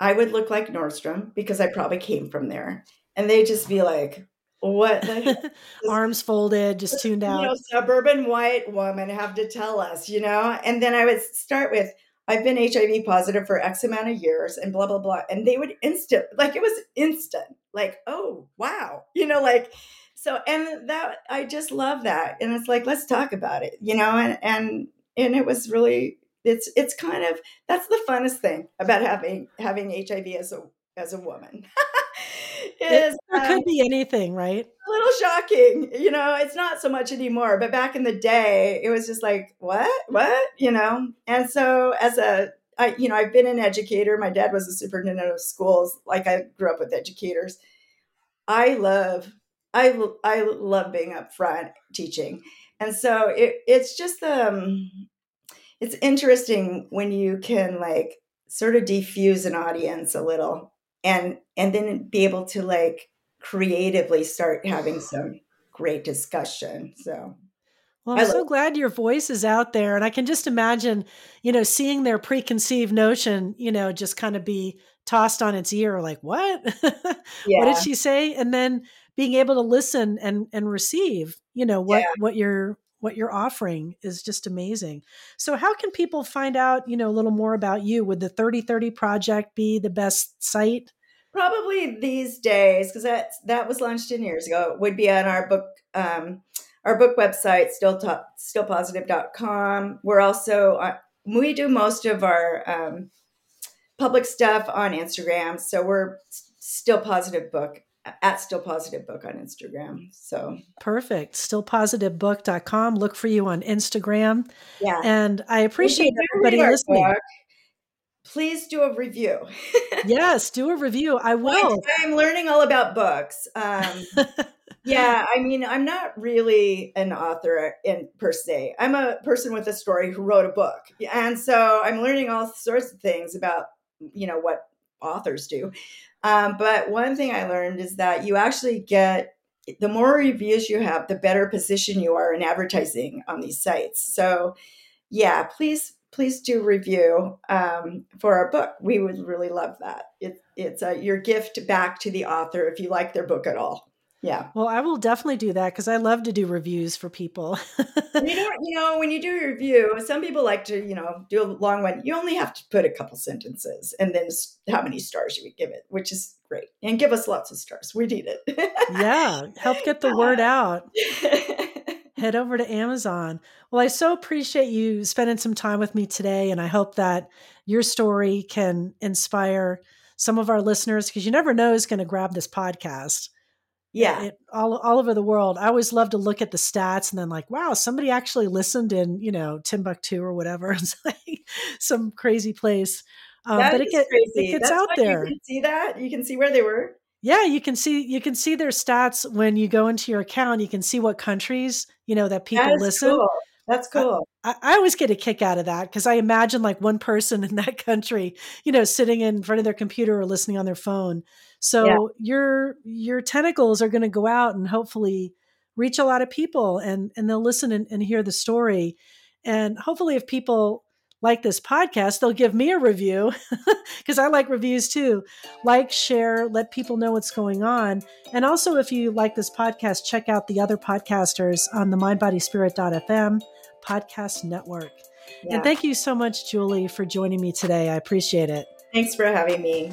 I 0.00 0.12
would 0.12 0.32
look 0.32 0.50
like 0.50 0.68
Nordstrom 0.68 1.34
because 1.34 1.60
I 1.60 1.72
probably 1.72 1.98
came 1.98 2.28
from 2.28 2.48
there. 2.48 2.84
And 3.16 3.30
they'd 3.30 3.46
just 3.46 3.68
be 3.68 3.82
like, 3.82 4.26
what 4.72 5.02
the, 5.02 5.52
arms 5.88 6.22
folded, 6.22 6.78
just 6.78 7.00
tuned 7.02 7.22
out. 7.22 7.42
You 7.42 7.48
know, 7.48 7.56
suburban 7.70 8.26
white 8.26 8.72
woman 8.72 9.10
have 9.10 9.34
to 9.34 9.48
tell 9.48 9.78
us, 9.78 10.08
you 10.08 10.20
know? 10.20 10.58
And 10.64 10.82
then 10.82 10.94
I 10.94 11.04
would 11.04 11.20
start 11.20 11.70
with, 11.70 11.92
I've 12.26 12.44
been 12.44 12.56
HIV 12.56 13.04
positive 13.04 13.46
for 13.46 13.60
X 13.60 13.84
amount 13.84 14.08
of 14.08 14.16
years 14.16 14.56
and 14.56 14.72
blah, 14.72 14.86
blah, 14.86 14.98
blah. 14.98 15.22
And 15.28 15.46
they 15.46 15.58
would 15.58 15.74
instant, 15.82 16.24
like 16.38 16.56
it 16.56 16.62
was 16.62 16.72
instant. 16.96 17.56
like, 17.74 17.98
oh, 18.06 18.48
wow, 18.56 19.04
you 19.14 19.26
know, 19.26 19.42
like, 19.42 19.72
so, 20.14 20.38
and 20.46 20.88
that, 20.88 21.18
I 21.28 21.44
just 21.44 21.70
love 21.70 22.04
that. 22.04 22.38
And 22.40 22.52
it's 22.54 22.68
like, 22.68 22.86
let's 22.86 23.04
talk 23.04 23.34
about 23.34 23.62
it, 23.62 23.76
you 23.82 23.94
know, 23.94 24.16
and, 24.16 24.38
and, 24.42 24.88
and 25.16 25.36
it 25.36 25.44
was 25.44 25.70
really, 25.70 26.18
it's, 26.44 26.70
it's 26.76 26.94
kind 26.94 27.24
of, 27.24 27.38
that's 27.68 27.88
the 27.88 28.00
funnest 28.08 28.36
thing 28.36 28.68
about 28.78 29.02
having, 29.02 29.48
having 29.58 29.90
HIV 29.90 30.26
as 30.38 30.52
a, 30.52 30.62
as 30.96 31.12
a 31.12 31.20
woman. 31.20 31.66
is, 32.80 33.14
it, 33.14 33.20
there 33.30 33.40
um, 33.40 33.46
could 33.46 33.64
be 33.64 33.80
anything, 33.80 34.34
right? 34.34 34.66
A 34.66 34.90
little 34.90 35.12
shocking, 35.20 35.90
you 35.98 36.10
know. 36.10 36.36
It's 36.38 36.56
not 36.56 36.80
so 36.80 36.88
much 36.88 37.12
anymore, 37.12 37.58
but 37.58 37.72
back 37.72 37.96
in 37.96 38.02
the 38.02 38.14
day, 38.14 38.80
it 38.82 38.90
was 38.90 39.06
just 39.06 39.22
like, 39.22 39.54
what, 39.58 39.90
what, 40.08 40.48
you 40.58 40.70
know. 40.70 41.08
And 41.26 41.48
so, 41.48 41.94
as 42.00 42.18
a 42.18 42.52
I, 42.78 42.94
you 42.98 43.08
know, 43.08 43.14
I've 43.14 43.32
been 43.32 43.46
an 43.46 43.58
educator. 43.58 44.18
My 44.18 44.30
dad 44.30 44.52
was 44.52 44.66
a 44.68 44.72
superintendent 44.72 45.30
of 45.30 45.40
schools. 45.40 45.98
Like 46.06 46.26
I 46.26 46.44
grew 46.58 46.72
up 46.72 46.80
with 46.80 46.92
educators. 46.92 47.58
I 48.48 48.74
love, 48.74 49.32
I, 49.72 49.96
I 50.22 50.42
love 50.42 50.92
being 50.92 51.14
up 51.14 51.34
front 51.34 51.68
teaching. 51.92 52.42
And 52.80 52.94
so 52.94 53.28
it, 53.28 53.56
it's 53.66 53.96
just, 53.96 54.22
um, 54.22 54.90
it's 55.80 55.96
interesting 56.02 56.86
when 56.90 57.12
you 57.12 57.38
can 57.38 57.80
like 57.80 58.16
sort 58.48 58.76
of 58.76 58.84
defuse 58.84 59.46
an 59.46 59.54
audience 59.54 60.14
a 60.14 60.22
little 60.22 60.73
and, 61.04 61.38
and 61.56 61.72
then 61.72 62.08
be 62.08 62.24
able 62.24 62.46
to 62.46 62.62
like 62.62 63.10
creatively 63.40 64.24
start 64.24 64.66
having 64.66 65.00
some 65.00 65.40
great 65.72 66.02
discussion. 66.02 66.94
So 66.96 67.36
well, 68.04 68.18
I'm 68.18 68.26
so 68.26 68.44
glad 68.44 68.76
your 68.76 68.90
voice 68.90 69.30
is 69.30 69.44
out 69.44 69.72
there. 69.72 69.96
And 69.96 70.04
I 70.04 70.10
can 70.10 70.26
just 70.26 70.46
imagine, 70.46 71.04
you 71.42 71.52
know, 71.52 71.62
seeing 71.62 72.02
their 72.02 72.18
preconceived 72.18 72.92
notion, 72.92 73.54
you 73.56 73.72
know, 73.72 73.92
just 73.92 74.16
kind 74.16 74.36
of 74.36 74.44
be 74.44 74.78
tossed 75.06 75.42
on 75.42 75.54
its 75.54 75.72
ear, 75.72 76.00
like, 76.00 76.18
what? 76.22 76.62
Yeah. 76.82 76.92
what 77.46 77.64
did 77.64 77.82
she 77.82 77.94
say? 77.94 78.34
And 78.34 78.52
then 78.52 78.82
being 79.16 79.34
able 79.34 79.54
to 79.54 79.62
listen 79.62 80.18
and 80.20 80.46
and 80.52 80.68
receive, 80.68 81.36
you 81.54 81.64
know, 81.64 81.80
what 81.80 82.00
yeah. 82.00 82.06
what 82.18 82.36
you're 82.36 82.76
what 83.04 83.16
you're 83.16 83.32
offering 83.32 83.96
is 84.02 84.22
just 84.22 84.46
amazing. 84.46 85.02
So 85.36 85.56
how 85.56 85.74
can 85.74 85.90
people 85.90 86.24
find 86.24 86.56
out, 86.56 86.88
you 86.88 86.96
know, 86.96 87.10
a 87.10 87.12
little 87.12 87.30
more 87.30 87.52
about 87.54 87.82
you? 87.82 88.04
Would 88.04 88.20
the 88.20 88.30
3030 88.30 88.90
project 88.90 89.54
be 89.54 89.78
the 89.78 89.90
best 89.90 90.42
site? 90.42 90.90
Probably 91.32 92.00
these 92.00 92.38
days, 92.38 92.88
because 92.88 93.02
that 93.02 93.32
that 93.44 93.68
was 93.68 93.80
launched 93.80 94.08
10 94.08 94.22
years 94.22 94.46
ago, 94.46 94.76
would 94.78 94.96
be 94.96 95.10
on 95.10 95.26
our 95.26 95.48
book 95.48 95.66
um, 95.92 96.42
our 96.84 96.98
book 96.98 97.16
website, 97.16 97.70
still 97.70 97.98
to, 97.98 98.24
stillpositive.com. 98.38 100.00
We're 100.02 100.20
also, 100.20 100.76
uh, 100.76 100.96
we 101.24 101.54
do 101.54 101.68
most 101.68 102.04
of 102.04 102.22
our 102.22 102.62
um, 102.68 103.10
public 103.98 104.24
stuff 104.24 104.68
on 104.72 104.92
Instagram. 104.92 105.58
So 105.58 105.82
we're 105.82 106.18
still 106.58 106.98
positive 106.98 107.50
book 107.50 107.80
at 108.22 108.40
still 108.40 108.60
positive 108.60 109.06
book 109.06 109.24
on 109.24 109.34
Instagram. 109.34 110.08
So 110.12 110.58
perfect. 110.80 111.36
still 111.36 111.62
positive 111.62 112.12
Stillpositivebook.com. 112.12 112.96
Look 112.96 113.14
for 113.14 113.28
you 113.28 113.46
on 113.46 113.62
Instagram. 113.62 114.48
Yeah. 114.80 115.00
And 115.02 115.42
I 115.48 115.60
appreciate 115.60 116.12
everybody 116.32 116.58
listening. 116.58 117.04
Book, 117.04 117.18
please 118.24 118.66
do 118.66 118.82
a 118.82 118.94
review. 118.94 119.46
yes, 120.06 120.50
do 120.50 120.70
a 120.70 120.76
review. 120.76 121.18
I 121.18 121.34
will. 121.34 121.82
I'm 122.00 122.14
learning 122.14 122.48
all 122.48 122.62
about 122.62 122.94
books. 122.94 123.48
Um, 123.54 124.04
yeah, 124.84 125.24
I 125.34 125.40
mean, 125.40 125.64
I'm 125.64 125.84
not 125.84 126.18
really 126.20 126.92
an 126.96 127.12
author 127.12 127.74
in 127.84 128.08
per 128.18 128.32
se. 128.32 128.74
I'm 128.78 128.94
a 128.94 129.16
person 129.24 129.52
with 129.52 129.66
a 129.68 129.72
story 129.72 130.12
who 130.12 130.22
wrote 130.22 130.46
a 130.46 130.52
book, 130.52 130.80
and 131.12 131.38
so 131.38 131.80
I'm 131.82 132.02
learning 132.02 132.28
all 132.30 132.46
sorts 132.46 132.92
of 132.92 133.00
things 133.00 133.34
about 133.34 133.66
you 134.12 134.26
know 134.26 134.38
what 134.38 134.66
authors 135.00 135.46
do. 135.46 135.70
Um, 136.24 136.56
but 136.58 136.90
one 136.90 137.14
thing 137.14 137.32
I 137.32 137.46
learned 137.46 137.78
is 137.78 137.96
that 137.96 138.24
you 138.24 138.34
actually 138.34 138.80
get 138.80 139.36
the 139.78 139.88
more 139.88 140.14
reviews 140.14 140.68
you 140.68 140.80
have, 140.80 141.06
the 141.06 141.14
better 141.14 141.46
position 141.46 142.00
you 142.00 142.14
are 142.14 142.34
in 142.34 142.42
advertising 142.42 143.22
on 143.28 143.40
these 143.40 143.62
sites. 143.62 144.02
So, 144.02 144.56
yeah, 145.10 145.44
please 145.44 145.94
please 146.12 146.40
do 146.40 146.62
review 146.62 147.38
um, 147.48 148.04
for 148.20 148.36
our 148.36 148.50
book. 148.50 148.74
We 148.80 149.00
would 149.00 149.18
really 149.18 149.48
love 149.48 149.76
that. 149.80 150.04
It, 150.20 150.38
it's 150.56 150.80
a, 150.80 150.96
your 150.96 151.16
gift 151.16 151.58
back 151.66 151.98
to 152.00 152.10
the 152.10 152.26
author 152.26 152.68
if 152.68 152.78
you 152.78 152.88
like 152.88 153.12
their 153.12 153.26
book 153.26 153.48
at 153.48 153.56
all. 153.56 153.90
Yeah. 154.24 154.48
Well, 154.54 154.68
I 154.68 154.80
will 154.80 154.96
definitely 154.96 155.36
do 155.36 155.52
that 155.52 155.72
because 155.72 155.86
I 155.86 155.98
love 155.98 156.22
to 156.22 156.32
do 156.32 156.46
reviews 156.46 156.96
for 156.96 157.10
people. 157.10 157.58
you 158.14 158.34
know, 158.34 158.50
you 158.62 158.74
know, 158.74 158.98
when 158.98 159.10
you 159.10 159.20
do 159.20 159.38
a 159.38 159.48
review, 159.48 160.00
some 160.04 160.22
people 160.22 160.42
like 160.42 160.64
to, 160.64 160.76
you 160.82 160.94
know, 160.94 161.26
do 161.28 161.42
a 161.42 161.44
long 161.44 161.82
one. 161.82 162.00
You 162.04 162.16
only 162.16 162.34
have 162.34 162.54
to 162.54 162.62
put 162.70 162.86
a 162.86 162.90
couple 162.90 163.18
sentences 163.18 163.94
and 164.00 164.14
then 164.14 164.28
how 164.70 164.80
many 164.80 164.98
stars 164.98 165.36
you 165.36 165.44
would 165.44 165.58
give 165.58 165.68
it, 165.70 165.84
which 165.88 166.10
is 166.10 166.36
great. 166.48 166.68
And 166.82 166.98
give 166.98 167.12
us 167.12 167.28
lots 167.28 167.50
of 167.50 167.58
stars. 167.58 167.92
We 167.94 168.06
need 168.06 168.26
it. 168.26 168.40
yeah. 168.92 169.42
Help 169.58 169.84
get 169.84 170.00
the 170.00 170.16
word 170.16 170.40
out. 170.40 170.88
Head 172.16 172.34
over 172.34 172.56
to 172.56 172.72
Amazon. 172.72 173.40
Well, 173.70 173.82
I 173.82 173.88
so 173.88 174.14
appreciate 174.14 174.68
you 174.68 175.04
spending 175.04 175.36
some 175.36 175.54
time 175.54 175.80
with 175.80 175.94
me 175.94 176.06
today. 176.06 176.50
And 176.50 176.62
I 176.62 176.66
hope 176.66 176.94
that 176.94 177.28
your 177.66 177.82
story 177.82 178.42
can 178.48 178.94
inspire 179.02 179.82
some 180.16 180.38
of 180.38 180.48
our 180.48 180.62
listeners 180.62 181.08
because 181.08 181.26
you 181.26 181.32
never 181.32 181.52
know 181.52 181.72
who's 181.72 181.84
going 181.84 181.98
to 181.98 182.06
grab 182.06 182.32
this 182.32 182.48
podcast 182.48 183.28
yeah. 183.94 184.22
it, 184.24 184.38
all, 184.52 184.76
all 184.78 184.98
over 184.98 185.14
the 185.14 185.22
world. 185.22 185.56
I 185.58 185.68
always 185.68 185.92
love 185.92 186.10
to 186.10 186.18
look 186.18 186.42
at 186.42 186.50
the 186.50 186.58
stats 186.58 187.12
and 187.12 187.18
then 187.18 187.28
like 187.28 187.48
wow 187.50 187.74
somebody 187.74 188.10
actually 188.10 188.48
listened 188.48 188.92
in 188.92 189.20
you 189.20 189.32
know 189.32 189.60
timbuktu 189.64 190.22
or 190.22 190.34
whatever. 190.34 190.72
It's 190.84 190.96
like 191.04 191.46
some 191.78 192.10
crazy 192.10 192.52
place. 192.52 193.02
Um, 193.46 193.58
but 193.58 193.80
it, 193.80 193.88
get, 193.90 194.06
it 194.10 194.50
gets 194.50 194.70
That's 194.70 194.72
out 194.72 194.88
there 194.96 195.24
you 195.24 195.32
can 195.32 195.44
see 195.44 195.60
that. 195.60 196.00
You 196.00 196.10
can 196.10 196.24
see 196.24 196.36
where 196.36 196.50
they 196.50 196.62
were. 196.62 196.96
Yeah 197.22 197.44
you 197.44 197.60
can 197.60 197.76
see 197.76 198.04
you 198.04 198.20
can 198.20 198.34
see 198.34 198.54
their 198.54 198.68
stats 198.68 199.30
when 199.30 199.56
you 199.56 199.68
go 199.68 199.88
into 199.88 200.10
your 200.10 200.20
account. 200.20 200.60
You 200.60 200.68
can 200.68 200.82
see 200.82 201.00
what 201.00 201.16
countries 201.16 201.86
you 202.06 202.14
know 202.14 202.28
that 202.28 202.44
people 202.44 202.76
listen. 202.78 203.10
cool. 203.10 203.28
That's 203.66 203.88
cool. 203.88 204.28
I, 204.42 204.54
I, 204.62 204.74
always 204.74 204.94
get 204.94 205.10
a 205.10 205.14
kick 205.14 205.40
out 205.40 205.56
of 205.56 205.64
that 205.64 205.84
because 205.84 206.06
I 206.06 206.14
imagine 206.14 206.60
like 206.60 206.82
one 206.82 206.98
person 206.98 207.44
in 207.44 207.54
that 207.56 207.82
country, 207.82 208.34
you 208.64 208.72
know, 208.72 208.84
sitting 208.84 209.20
in 209.20 209.42
front 209.42 209.58
of 209.58 209.64
their 209.64 209.72
computer 209.72 210.20
or 210.20 210.26
listening 210.26 210.58
on 210.58 210.66
their 210.66 210.74
phone. 210.74 211.22
So 211.64 211.86
yeah. 211.86 211.96
your 212.20 212.74
your 212.84 213.20
tentacles 213.22 213.80
are 213.80 213.88
going 213.88 214.02
to 214.02 214.08
go 214.10 214.26
out 214.26 214.54
and 214.54 214.68
hopefully 214.68 215.32
reach 215.76 215.98
a 215.98 216.04
lot 216.04 216.20
of 216.20 216.28
people 216.28 216.78
and 216.78 217.10
and 217.16 217.28
they'll 217.28 217.42
listen 217.42 217.72
and, 217.72 217.86
and 217.90 218.02
hear 218.02 218.22
the 218.22 218.32
story. 218.32 218.98
And 219.46 219.78
hopefully 219.78 220.14
if 220.14 220.26
people 220.26 220.84
like 221.22 221.40
this 221.40 221.60
podcast, 221.60 222.20
they'll 222.20 222.34
give 222.34 222.52
me 222.52 222.70
a 222.70 222.78
review 222.78 223.32
because 223.96 224.18
I 224.18 224.26
like 224.26 224.50
reviews 224.50 224.90
too. 224.90 225.22
Like, 225.64 225.90
share, 225.90 226.48
let 226.50 226.70
people 226.70 226.98
know 226.98 227.12
what's 227.12 227.30
going 227.30 227.62
on. 227.62 228.02
And 228.34 228.44
also, 228.44 228.76
if 228.76 228.92
you 228.92 229.10
like 229.10 229.34
this 229.34 229.48
podcast, 229.48 230.04
check 230.04 230.28
out 230.28 230.48
the 230.48 230.60
other 230.60 230.76
podcasters 230.76 231.62
on 231.72 231.88
the 231.88 231.96
mindbodyspirit.fm 231.96 233.40
podcast 233.82 234.44
network. 234.44 234.92
Yeah. 235.44 235.54
And 235.54 235.64
thank 235.64 235.82
you 235.82 235.94
so 235.94 236.14
much, 236.14 236.50
Julie, 236.50 236.88
for 236.88 237.06
joining 237.06 237.40
me 237.40 237.52
today. 237.52 237.88
I 237.88 237.96
appreciate 237.96 238.50
it. 238.50 238.66
Thanks 238.92 239.14
for 239.14 239.24
having 239.24 239.62
me. 239.62 239.92